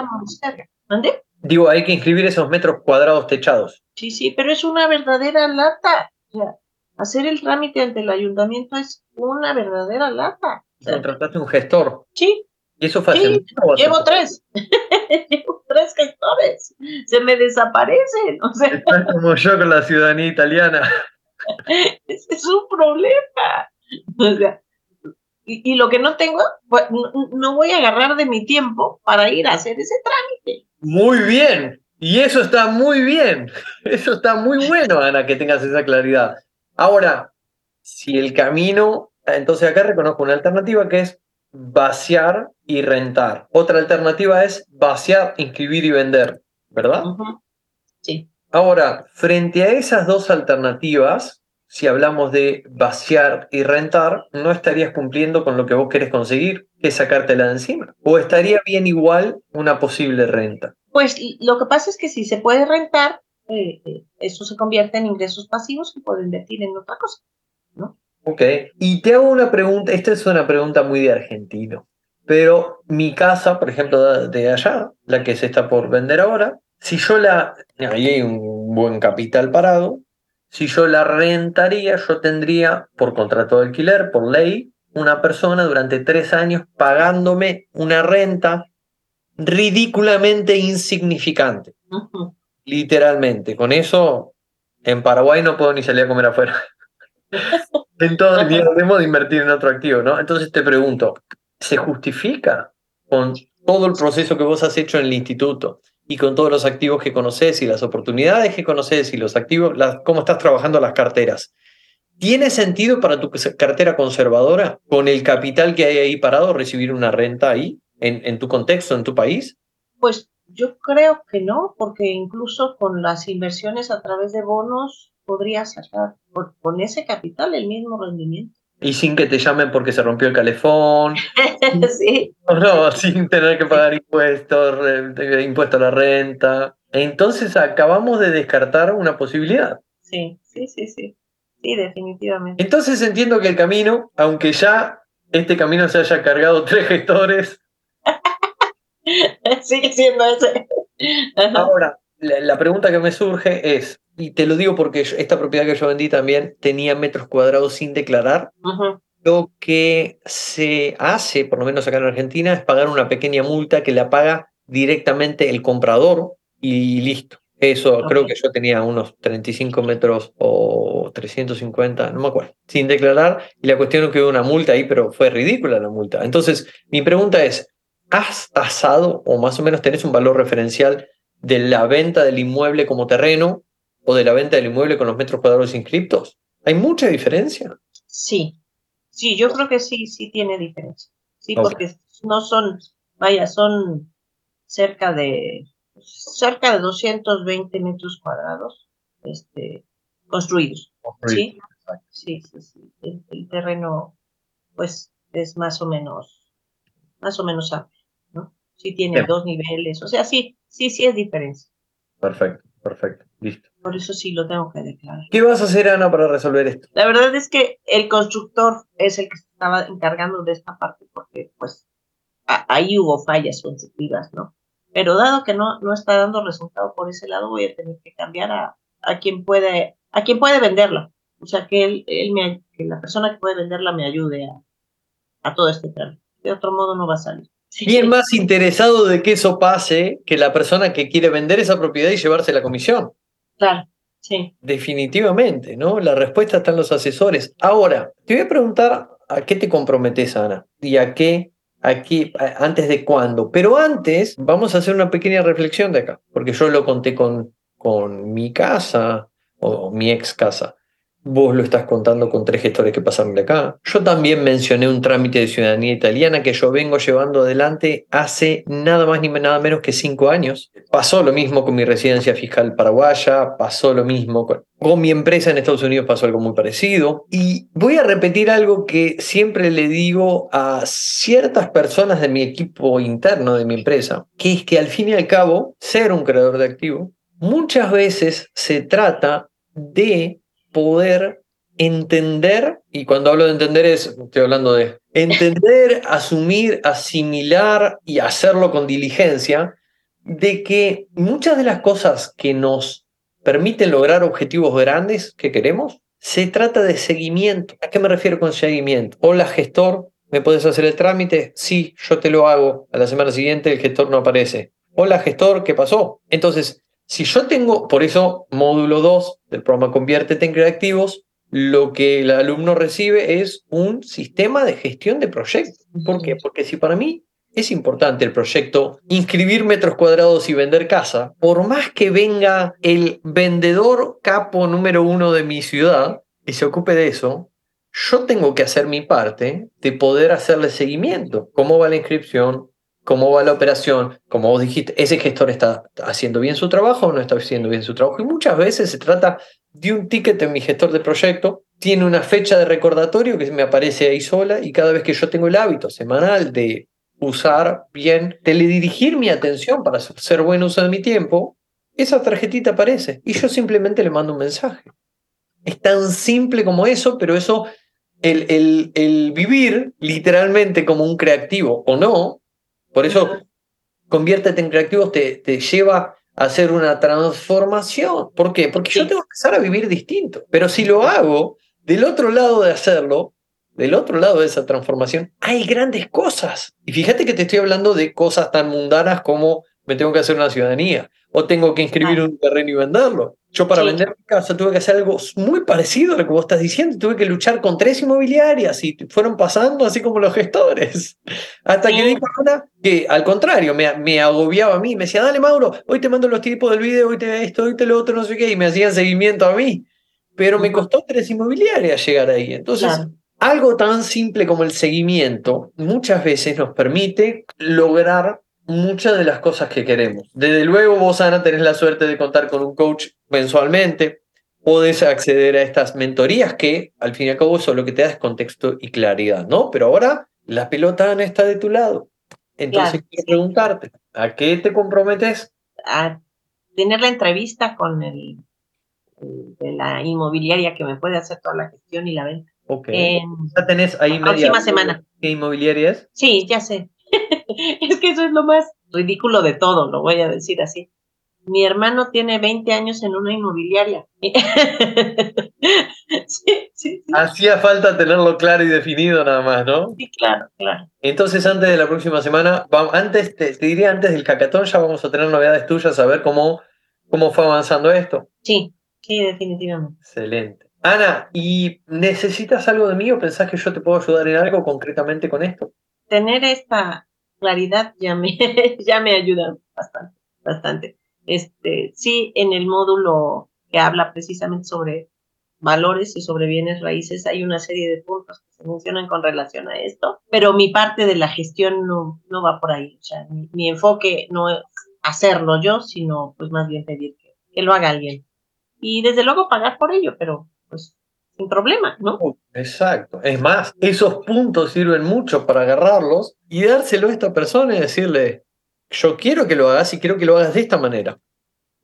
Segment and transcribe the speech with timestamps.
[1.42, 3.82] Digo, hay que inscribir esos metros cuadrados techados.
[3.94, 6.10] Sí, sí, pero es una verdadera lata.
[6.32, 6.54] O sea,
[6.96, 10.64] hacer el trámite ante el ayuntamiento es una verdadera lata.
[10.80, 12.06] O sea, Contrataste un gestor.
[12.12, 12.46] sí,
[12.76, 13.44] ¿Y eso fue Sí,
[13.76, 14.42] llevo tres.
[15.30, 16.74] llevo tres gestores.
[17.06, 18.42] Se me desaparecen.
[18.42, 20.82] O sea, Estás como yo con la ciudadanía italiana.
[22.06, 23.68] ese es un problema.
[24.18, 24.60] O sea,
[25.44, 29.00] y, y lo que no tengo, pues, no, no voy a agarrar de mi tiempo
[29.04, 30.66] para ir a hacer ese trámite.
[30.80, 31.80] Muy bien.
[31.98, 33.50] Y eso está muy bien.
[33.84, 36.36] Eso está muy bueno, Ana, que tengas esa claridad.
[36.76, 37.32] Ahora,
[37.80, 41.18] si el camino, entonces acá reconozco una alternativa que es
[41.52, 43.48] vaciar y rentar.
[43.52, 47.04] Otra alternativa es vaciar, inscribir y vender, ¿verdad?
[48.00, 48.28] Sí.
[48.54, 55.42] Ahora, frente a esas dos alternativas, si hablamos de vaciar y rentar, no estarías cumpliendo
[55.42, 57.96] con lo que vos querés conseguir, que es sacártela de encima.
[58.04, 60.74] O estaría bien igual una posible renta.
[60.92, 64.98] Pues lo que pasa es que si se puede rentar, eh, eh, eso se convierte
[64.98, 67.24] en ingresos pasivos que puedo invertir en otra cosa.
[68.22, 68.42] Ok.
[68.78, 71.88] Y te hago una pregunta, esta es una pregunta muy de argentino,
[72.24, 76.96] pero mi casa, por ejemplo, de allá, la que se está por vender ahora, si
[76.98, 80.00] yo la, ahí hay un buen capital parado,
[80.50, 85.98] si yo la rentaría, yo tendría, por contrato de alquiler, por ley, una persona durante
[85.98, 88.66] tres años pagándome una renta
[89.36, 91.74] ridículamente insignificante,
[92.64, 93.56] literalmente.
[93.56, 94.34] Con eso,
[94.84, 96.54] en Paraguay no puedo ni salir a comer afuera.
[97.98, 100.20] Entonces, ni hablemos de invertir en otro activo, ¿no?
[100.20, 101.14] Entonces te pregunto,
[101.58, 102.72] ¿se justifica
[103.08, 103.34] con
[103.66, 107.02] todo el proceso que vos has hecho en el instituto y con todos los activos
[107.02, 109.72] que conoces y las oportunidades que conoces y los activos,
[110.04, 111.54] cómo estás trabajando las carteras?
[112.18, 117.10] ¿Tiene sentido para tu cartera conservadora, con el capital que hay ahí parado, recibir una
[117.10, 119.56] renta ahí, en, tu contexto, en tu país?
[119.98, 125.64] Pues yo creo que no, porque incluso con las inversiones a través de bonos podría
[125.64, 126.16] sacar
[126.60, 128.60] con ese capital el mismo rendimiento.
[128.80, 131.14] Y sin que te llamen porque se rompió el calefón,
[131.98, 136.76] sí, No, sin tener que pagar impuestos, re- impuesto a la renta.
[136.92, 139.80] Entonces acabamos de descartar una posibilidad.
[140.02, 141.16] sí, sí, sí, sí.
[141.62, 142.62] Sí, definitivamente.
[142.62, 144.98] Entonces entiendo que el camino, aunque ya
[145.32, 147.60] este camino se haya cargado tres gestores,
[149.62, 150.66] Sigue siendo ese.
[151.54, 155.66] Ahora la, la pregunta que me surge es, y te lo digo porque esta propiedad
[155.66, 158.50] que yo vendí también tenía metros cuadrados sin declarar,
[159.22, 163.82] lo que se hace, por lo menos acá en Argentina, es pagar una pequeña multa
[163.82, 167.38] que la paga directamente el comprador y listo.
[167.58, 173.42] Eso creo que yo tenía unos 35 metros o 350, no me acuerdo, sin declarar.
[173.62, 176.24] Y la cuestión es que hubo una multa ahí, pero fue ridícula la multa.
[176.24, 177.68] Entonces, mi pregunta es,
[178.10, 181.08] ¿has tasado o más o menos tenés un valor referencial
[181.40, 183.62] de la venta del inmueble como terreno
[184.04, 186.38] o de la venta del inmueble con los metros cuadrados inscriptos?
[186.64, 187.78] ¿Hay mucha diferencia?
[188.06, 188.60] Sí,
[189.10, 191.10] sí, yo creo que sí, sí tiene diferencia.
[191.38, 192.78] Sí, porque no son,
[193.16, 194.12] vaya, son
[194.66, 195.66] cerca de,
[196.00, 198.88] cerca de 220 metros cuadrados
[199.24, 199.84] este,
[200.26, 200.92] construidos.
[201.26, 201.58] Sí,
[202.10, 202.92] sí, sí, sí.
[203.02, 204.16] El, el terreno,
[204.74, 206.50] pues, es más o menos,
[207.20, 208.54] más o menos amplio, ¿no?
[208.76, 209.26] Sí tiene Bien.
[209.26, 211.70] dos niveles, o sea, sí, sí, sí es diferencia.
[212.20, 213.68] Perfecto, perfecto, listo.
[213.82, 215.24] Por eso sí lo tengo que declarar.
[215.30, 216.86] ¿Qué vas a hacer, Ana, para resolver esto?
[216.92, 221.06] La verdad es que el constructor es el que se estaba encargando de esta parte
[221.12, 221.88] porque pues
[222.46, 224.54] ahí hubo fallas constructivas, ¿no?
[224.92, 228.14] Pero dado que no, no está dando resultado por ese lado, voy a tener que
[228.14, 231.10] cambiar a, a quien puede, a quien puede venderla.
[231.40, 234.62] O sea, que él, él me, que la persona que puede venderla me ayude a,
[235.42, 236.20] a todo este plan.
[236.42, 237.50] De otro modo no va a salir.
[237.76, 241.76] Sí, ¿Quién más interesado de que eso pase que la persona que quiere vender esa
[241.80, 243.10] propiedad y llevarse la comisión?
[243.58, 243.88] Claro,
[244.20, 244.54] sí.
[244.60, 245.98] Definitivamente, ¿no?
[245.98, 247.52] La respuesta está en los asesores.
[247.60, 251.50] Ahora, te voy a preguntar a qué te comprometes, Ana, y a qué,
[251.82, 253.50] a qué, a- antes de cuándo.
[253.50, 257.56] Pero antes, vamos a hacer una pequeña reflexión de acá, porque yo lo conté con,
[257.76, 259.26] con mi casa
[259.58, 260.76] o mi ex casa.
[261.26, 263.78] Vos lo estás contando con tres gestores que pasaron de acá.
[263.82, 269.06] Yo también mencioné un trámite de ciudadanía italiana que yo vengo llevando adelante hace nada
[269.06, 270.70] más ni nada menos que cinco años.
[270.90, 274.64] Pasó lo mismo con mi residencia fiscal paraguaya, pasó lo mismo con,
[275.00, 277.24] mi empresa en Estados Unidos, pasó algo muy parecido.
[277.30, 283.00] Y voy a repetir algo que siempre le digo a ciertas personas de mi equipo
[283.00, 286.58] interno de mi empresa, que es que al fin y al cabo, ser un creador
[286.58, 290.40] de activos muchas veces se trata de
[290.74, 291.40] poder
[291.78, 298.70] entender, y cuando hablo de entender es, estoy hablando de entender, asumir, asimilar y hacerlo
[298.70, 299.74] con diligencia,
[300.20, 303.06] de que muchas de las cosas que nos
[303.42, 307.74] permiten lograr objetivos grandes que queremos, se trata de seguimiento.
[307.82, 309.18] ¿A qué me refiero con seguimiento?
[309.20, 311.52] Hola gestor, ¿me puedes hacer el trámite?
[311.54, 312.88] Sí, yo te lo hago.
[312.92, 314.72] A la semana siguiente el gestor no aparece.
[314.94, 316.20] Hola gestor, ¿qué pasó?
[316.30, 322.20] Entonces, si yo tengo, por eso, módulo 2 del programa Conviértete en Creativos, lo que
[322.20, 325.86] el alumno recibe es un sistema de gestión de proyectos.
[326.04, 326.36] ¿Por qué?
[326.36, 327.24] Porque si para mí
[327.54, 333.20] es importante el proyecto inscribir metros cuadrados y vender casa, por más que venga el
[333.22, 337.50] vendedor capo número uno de mi ciudad y se ocupe de eso,
[337.92, 341.48] yo tengo que hacer mi parte de poder hacerle seguimiento.
[341.52, 342.68] ¿Cómo va la inscripción?
[343.04, 344.18] ¿Cómo va la operación?
[344.28, 347.82] Como vos dijiste, ese gestor está haciendo bien su trabajo o no está haciendo bien
[347.82, 348.20] su trabajo.
[348.20, 349.38] Y muchas veces se trata
[349.72, 353.62] de un ticket en mi gestor de proyecto, tiene una fecha de recordatorio que me
[353.62, 356.88] aparece ahí sola y cada vez que yo tengo el hábito semanal de
[357.20, 361.56] usar bien, teledirigir mi atención para hacer buen uso de mi tiempo,
[361.96, 364.90] esa tarjetita aparece y yo simplemente le mando un mensaje.
[365.64, 367.66] Es tan simple como eso, pero eso,
[368.22, 372.40] el, el, el vivir literalmente como un creativo o no,
[372.94, 373.42] por eso
[374.08, 378.30] conviértete en creativo te, te lleva a hacer una transformación.
[378.34, 378.68] ¿Por qué?
[378.68, 380.44] Porque yo tengo que empezar a vivir distinto.
[380.50, 383.34] Pero si lo hago, del otro lado de hacerlo,
[383.72, 386.74] del otro lado de esa transformación, hay grandes cosas.
[386.86, 390.36] Y fíjate que te estoy hablando de cosas tan mundanas como me tengo que hacer
[390.36, 393.36] una ciudadanía o tengo que inscribir un terreno y venderlo.
[393.54, 396.42] Yo para vender mi casa tuve que hacer algo muy parecido a lo que vos
[396.42, 396.98] estás diciendo.
[396.98, 401.18] Tuve que luchar con tres inmobiliarias y fueron pasando así como los gestores.
[401.64, 404.96] Hasta que dijo una que al contrario me, me, agobiaba a mí.
[404.96, 407.76] Me decía, dale Mauro, hoy te mando los tipos del video, hoy te esto, hoy
[407.76, 408.50] te lo otro, no sé qué.
[408.50, 409.84] Y me hacían seguimiento a mí.
[410.34, 412.54] Pero me costó tres inmobiliarias llegar ahí.
[412.54, 412.90] Entonces,
[413.38, 419.68] algo tan simple como el seguimiento muchas veces nos permite lograr muchas de las cosas
[419.68, 420.28] que queremos.
[420.34, 424.22] Desde luego vos, Ana, tenés la suerte de contar con un coach mensualmente.
[424.62, 428.02] Podés acceder a estas mentorías que, al fin y al cabo, eso lo que te
[428.02, 429.70] da es contexto y claridad, ¿no?
[429.70, 432.08] Pero ahora la pelota, Ana, está de tu lado.
[432.56, 435.52] Entonces, quiero preguntarte, ¿a qué te comprometes?
[435.84, 436.20] A
[436.76, 438.38] tener la entrevista con el
[439.20, 442.52] de la inmobiliaria que me puede hacer toda la gestión y la venta.
[442.66, 442.88] Ok.
[442.88, 445.04] ya tenés ahí la próxima semana.
[445.20, 446.08] ¿Qué inmobiliaria es?
[446.12, 446.88] Sí, ya sé.
[447.80, 450.90] es que eso es lo más ridículo de todo, lo voy a decir así.
[451.46, 454.06] Mi hermano tiene 20 años en una inmobiliaria.
[456.26, 459.94] sí, sí, Hacía falta tenerlo claro y definido nada más, ¿no?
[459.96, 460.88] Sí, claro, claro.
[461.00, 465.10] Entonces, antes de la próxima semana, antes te, diría antes del cacatón, ya vamos a
[465.10, 466.62] tener novedades tuyas, a ver cómo,
[467.10, 468.30] cómo fue avanzando esto.
[468.42, 469.98] Sí, sí, definitivamente.
[470.00, 470.64] Excelente.
[470.80, 474.62] Ana, ¿y necesitas algo de mí o pensás que yo te puedo ayudar en algo
[474.64, 475.72] concretamente con esto?
[476.08, 477.06] Tener esta
[477.44, 478.38] claridad ya me,
[478.86, 480.98] ya me ayuda bastante, bastante.
[481.26, 485.10] Este, sí, en el módulo que habla precisamente sobre
[485.60, 489.68] valores y sobre bienes raíces, hay una serie de puntos que se mencionan con relación
[489.68, 492.96] a esto, pero mi parte de la gestión no, no va por ahí.
[492.98, 494.62] O sea, mi, enfoque no es
[495.02, 498.24] hacerlo yo, sino pues más bien pedir que, que lo haga alguien.
[498.80, 500.96] Y desde luego pagar por ello, pero pues
[501.36, 502.18] sin problema, ¿no?
[502.52, 503.20] Exacto.
[503.22, 508.44] Es más, esos puntos sirven mucho para agarrarlos y dárselo a esta persona y decirle,
[508.90, 511.18] yo quiero que lo hagas y quiero que lo hagas de esta manera.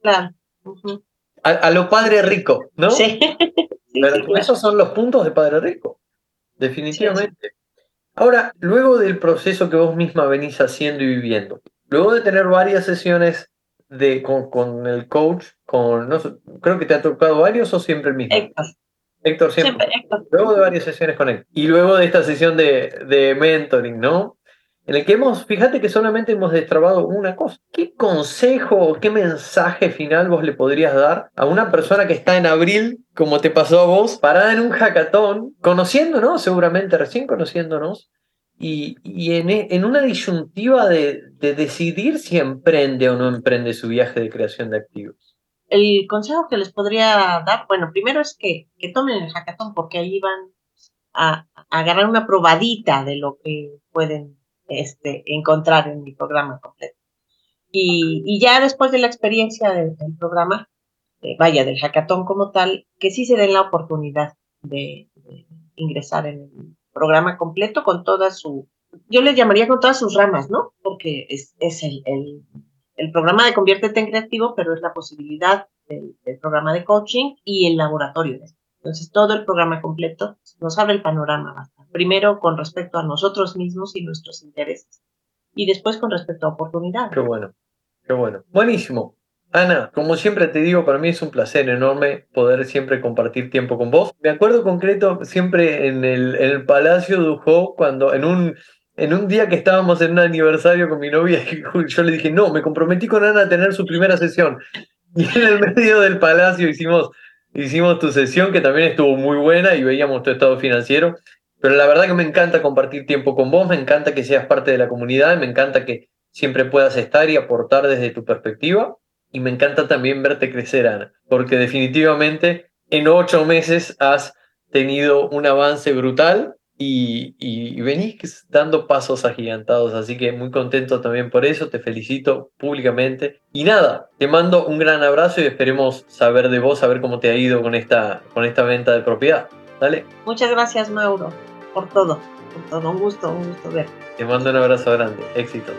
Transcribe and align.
Claro. 0.00 0.30
a, 1.42 1.70
lo 1.70 1.88
padre 1.88 2.22
rico, 2.22 2.70
¿no? 2.76 2.90
Sí. 2.90 3.18
Esos 4.36 4.60
son 4.60 4.78
los 4.78 4.90
puntos 4.90 5.24
de 5.24 5.32
padre 5.32 5.60
rico, 5.60 6.00
definitivamente. 6.56 7.52
Ahora, 8.14 8.52
luego 8.60 8.98
del 8.98 9.18
proceso 9.18 9.68
que 9.68 9.76
vos 9.76 9.96
misma 9.96 10.26
venís 10.26 10.60
haciendo 10.60 11.02
y 11.02 11.08
viviendo, 11.08 11.60
luego 11.88 12.14
de 12.14 12.20
tener 12.20 12.46
varias 12.46 12.84
sesiones 12.84 13.50
de, 13.88 14.22
con, 14.22 14.86
el 14.86 15.08
coach, 15.08 15.46
con, 15.64 16.08
no, 16.08 16.20
creo 16.60 16.78
que 16.78 16.86
te 16.86 16.94
ha 16.94 17.02
tocado 17.02 17.40
varios 17.40 17.74
o 17.74 17.80
siempre 17.80 18.10
el 18.10 18.16
mismo. 18.16 18.36
Héctor 19.22 19.52
siempre. 19.52 19.86
Luego 20.30 20.54
de 20.54 20.60
varias 20.60 20.84
sesiones 20.84 21.16
con 21.16 21.28
él. 21.28 21.44
Y 21.52 21.66
luego 21.66 21.96
de 21.96 22.04
esta 22.04 22.22
sesión 22.22 22.56
de, 22.56 23.04
de 23.06 23.34
mentoring, 23.34 23.98
¿no? 23.98 24.38
En 24.86 24.96
el 24.96 25.04
que 25.04 25.12
hemos, 25.12 25.44
fíjate 25.44 25.80
que 25.80 25.88
solamente 25.88 26.32
hemos 26.32 26.52
destrabado 26.52 27.06
una 27.06 27.36
cosa. 27.36 27.58
¿Qué 27.72 27.94
consejo 27.94 28.76
o 28.76 28.94
qué 28.98 29.10
mensaje 29.10 29.90
final 29.90 30.28
vos 30.28 30.42
le 30.42 30.52
podrías 30.52 30.94
dar 30.94 31.30
a 31.36 31.44
una 31.44 31.70
persona 31.70 32.06
que 32.06 32.14
está 32.14 32.36
en 32.36 32.46
abril, 32.46 33.04
como 33.14 33.40
te 33.40 33.50
pasó 33.50 33.80
a 33.80 33.86
vos, 33.86 34.16
parada 34.16 34.52
en 34.52 34.60
un 34.60 34.70
hackathon, 34.70 35.54
conociéndonos, 35.60 36.42
seguramente 36.42 36.98
recién 36.98 37.26
conociéndonos, 37.26 38.10
y, 38.58 38.96
y 39.04 39.36
en, 39.36 39.50
en, 39.50 39.84
una 39.84 40.00
disyuntiva 40.02 40.88
de, 40.88 41.22
de 41.34 41.54
decidir 41.54 42.18
si 42.18 42.38
emprende 42.38 43.08
o 43.08 43.16
no 43.16 43.28
emprende 43.28 43.74
su 43.74 43.88
viaje 43.88 44.18
de 44.18 44.28
creación 44.28 44.70
de 44.70 44.78
activos? 44.78 45.29
El 45.70 46.06
consejo 46.08 46.48
que 46.48 46.58
les 46.58 46.72
podría 46.72 47.42
dar, 47.46 47.66
bueno, 47.68 47.90
primero 47.92 48.20
es 48.20 48.36
que, 48.36 48.68
tomen 48.92 49.22
el 49.22 49.32
hackathon 49.32 49.72
porque 49.72 49.98
ahí 49.98 50.20
van 50.20 50.52
a, 51.14 51.46
agarrar 51.70 52.08
una 52.08 52.26
probadita 52.26 53.04
de 53.04 53.16
lo 53.16 53.38
que 53.42 53.78
pueden 53.92 54.36
este, 54.68 55.22
encontrar 55.26 55.88
en 55.88 56.02
mi 56.02 56.12
programa 56.12 56.58
completo. 56.60 56.98
Y, 57.70 58.40
ya 58.40 58.60
después 58.60 58.90
de 58.90 58.98
la 58.98 59.06
experiencia 59.06 59.70
del, 59.70 59.96
programa, 60.18 60.68
eh, 61.22 61.36
vaya, 61.38 61.64
del 61.64 61.78
hackathon 61.78 62.24
como 62.24 62.50
tal, 62.50 62.86
que 62.98 63.12
sí 63.12 63.24
se 63.24 63.36
den 63.36 63.52
la 63.52 63.62
oportunidad 63.62 64.34
de, 64.62 65.08
ingresar 65.76 66.26
en 66.26 66.40
el 66.40 66.76
programa 66.92 67.38
completo 67.38 67.84
con 67.84 68.02
toda 68.02 68.32
su, 68.32 68.68
yo 69.08 69.22
les 69.22 69.36
llamaría 69.36 69.68
con 69.68 69.78
todas 69.78 69.98
sus 69.98 70.14
ramas, 70.14 70.50
¿no? 70.50 70.72
Porque 70.82 71.26
es, 71.30 71.54
el 71.60 72.44
el 72.96 73.10
programa 73.12 73.46
de 73.46 73.54
Conviértete 73.54 74.00
en 74.00 74.06
Creativo, 74.06 74.54
pero 74.54 74.74
es 74.74 74.80
la 74.80 74.92
posibilidad 74.92 75.66
del, 75.88 76.16
programa 76.40 76.72
de 76.72 76.84
coaching 76.84 77.34
y 77.44 77.66
el 77.66 77.76
laboratorio. 77.76 78.40
Entonces, 78.78 79.10
todo 79.10 79.34
el 79.34 79.44
programa 79.44 79.80
completo 79.80 80.38
nos 80.60 80.78
abre 80.78 80.94
el 80.94 81.02
panorama 81.02 81.52
bastante. 81.54 81.92
Primero 81.92 82.38
con 82.40 82.56
respecto 82.56 82.98
a 82.98 83.02
nosotros 83.02 83.56
mismos 83.56 83.96
y 83.96 84.04
nuestros 84.04 84.42
intereses. 84.42 85.02
Y 85.54 85.66
después 85.66 85.98
con 85.98 86.10
respecto 86.10 86.46
a 86.46 86.50
oportunidades. 86.50 87.12
Qué 87.12 87.20
bueno, 87.20 87.52
qué 88.06 88.12
bueno. 88.12 88.42
Buenísimo. 88.50 89.16
Ana, 89.52 89.90
como 89.92 90.14
siempre 90.14 90.46
te 90.46 90.60
digo, 90.60 90.84
para 90.84 90.98
mí 90.98 91.08
es 91.08 91.22
un 91.22 91.30
placer 91.30 91.68
enorme 91.68 92.26
poder 92.32 92.64
siempre 92.66 93.00
compartir 93.00 93.50
tiempo 93.50 93.76
con 93.76 93.90
vos. 93.90 94.12
Me 94.20 94.30
acuerdo 94.30 94.62
concreto 94.62 95.24
siempre 95.24 95.88
en 95.88 96.04
el, 96.04 96.36
en 96.36 96.50
el 96.50 96.64
Palacio 96.64 97.20
Dujó, 97.20 97.74
cuando 97.74 98.14
en 98.14 98.24
un, 98.24 98.54
en 99.00 99.14
un 99.14 99.28
día 99.28 99.48
que 99.48 99.56
estábamos 99.56 100.02
en 100.02 100.12
un 100.12 100.18
aniversario 100.18 100.88
con 100.88 101.00
mi 101.00 101.08
novia, 101.08 101.40
yo 101.88 102.02
le 102.02 102.12
dije, 102.12 102.30
no, 102.30 102.52
me 102.52 102.60
comprometí 102.60 103.06
con 103.08 103.24
Ana 103.24 103.42
a 103.42 103.48
tener 103.48 103.72
su 103.72 103.86
primera 103.86 104.18
sesión. 104.18 104.58
Y 105.16 105.24
en 105.24 105.42
el 105.42 105.58
medio 105.58 106.00
del 106.00 106.18
palacio 106.18 106.68
hicimos, 106.68 107.10
hicimos 107.54 107.98
tu 107.98 108.12
sesión, 108.12 108.52
que 108.52 108.60
también 108.60 108.88
estuvo 108.88 109.16
muy 109.16 109.38
buena 109.38 109.74
y 109.74 109.82
veíamos 109.82 110.22
tu 110.22 110.30
estado 110.30 110.58
financiero. 110.58 111.16
Pero 111.60 111.74
la 111.76 111.86
verdad 111.86 112.04
que 112.04 112.14
me 112.14 112.22
encanta 112.22 112.60
compartir 112.60 113.06
tiempo 113.06 113.34
con 113.34 113.50
vos, 113.50 113.66
me 113.66 113.76
encanta 113.76 114.14
que 114.14 114.22
seas 114.22 114.46
parte 114.46 114.70
de 114.70 114.78
la 114.78 114.88
comunidad, 114.88 115.38
me 115.38 115.46
encanta 115.46 115.86
que 115.86 116.10
siempre 116.30 116.66
puedas 116.66 116.96
estar 116.96 117.28
y 117.30 117.36
aportar 117.36 117.88
desde 117.88 118.10
tu 118.10 118.24
perspectiva. 118.24 118.96
Y 119.32 119.40
me 119.40 119.50
encanta 119.50 119.88
también 119.88 120.22
verte 120.22 120.52
crecer, 120.52 120.86
Ana, 120.86 121.12
porque 121.28 121.56
definitivamente 121.56 122.70
en 122.90 123.08
ocho 123.08 123.46
meses 123.46 123.96
has 123.98 124.34
tenido 124.70 125.28
un 125.30 125.46
avance 125.46 125.92
brutal 125.92 126.56
y, 126.82 127.36
y, 127.38 127.78
venís 127.82 128.46
dando 128.48 128.86
pasos 128.86 129.26
agigantados, 129.26 129.92
así 129.92 130.16
que 130.16 130.32
muy 130.32 130.50
contento 130.50 131.02
también 131.02 131.28
por 131.28 131.44
eso, 131.44 131.68
te 131.68 131.78
felicito 131.78 132.52
públicamente. 132.56 133.42
Y 133.52 133.64
nada, 133.64 134.08
te 134.16 134.26
mando 134.26 134.66
un 134.66 134.78
gran 134.78 135.02
abrazo 135.02 135.42
y 135.42 135.44
esperemos 135.44 136.06
saber 136.08 136.48
de 136.48 136.58
vos, 136.58 136.78
saber 136.78 137.02
cómo 137.02 137.18
te 137.18 137.28
ha 137.28 137.36
ido 137.36 137.60
con 137.60 137.74
esta, 137.74 138.22
con 138.32 138.46
esta 138.46 138.62
venta 138.62 138.92
de 138.92 139.02
propiedad. 139.02 139.48
Dale. 139.78 140.06
Muchas 140.24 140.50
gracias, 140.50 140.88
Mauro, 140.88 141.28
por 141.74 141.86
todo, 141.90 142.18
por 142.54 142.70
todo, 142.70 142.90
un 142.90 142.98
gusto, 142.98 143.28
un 143.30 143.46
gusto 143.46 143.70
ver. 143.70 143.86
Te 144.16 144.24
mando 144.24 144.48
un 144.48 144.56
abrazo 144.56 144.92
grande, 144.92 145.22
éxitos. 145.34 145.74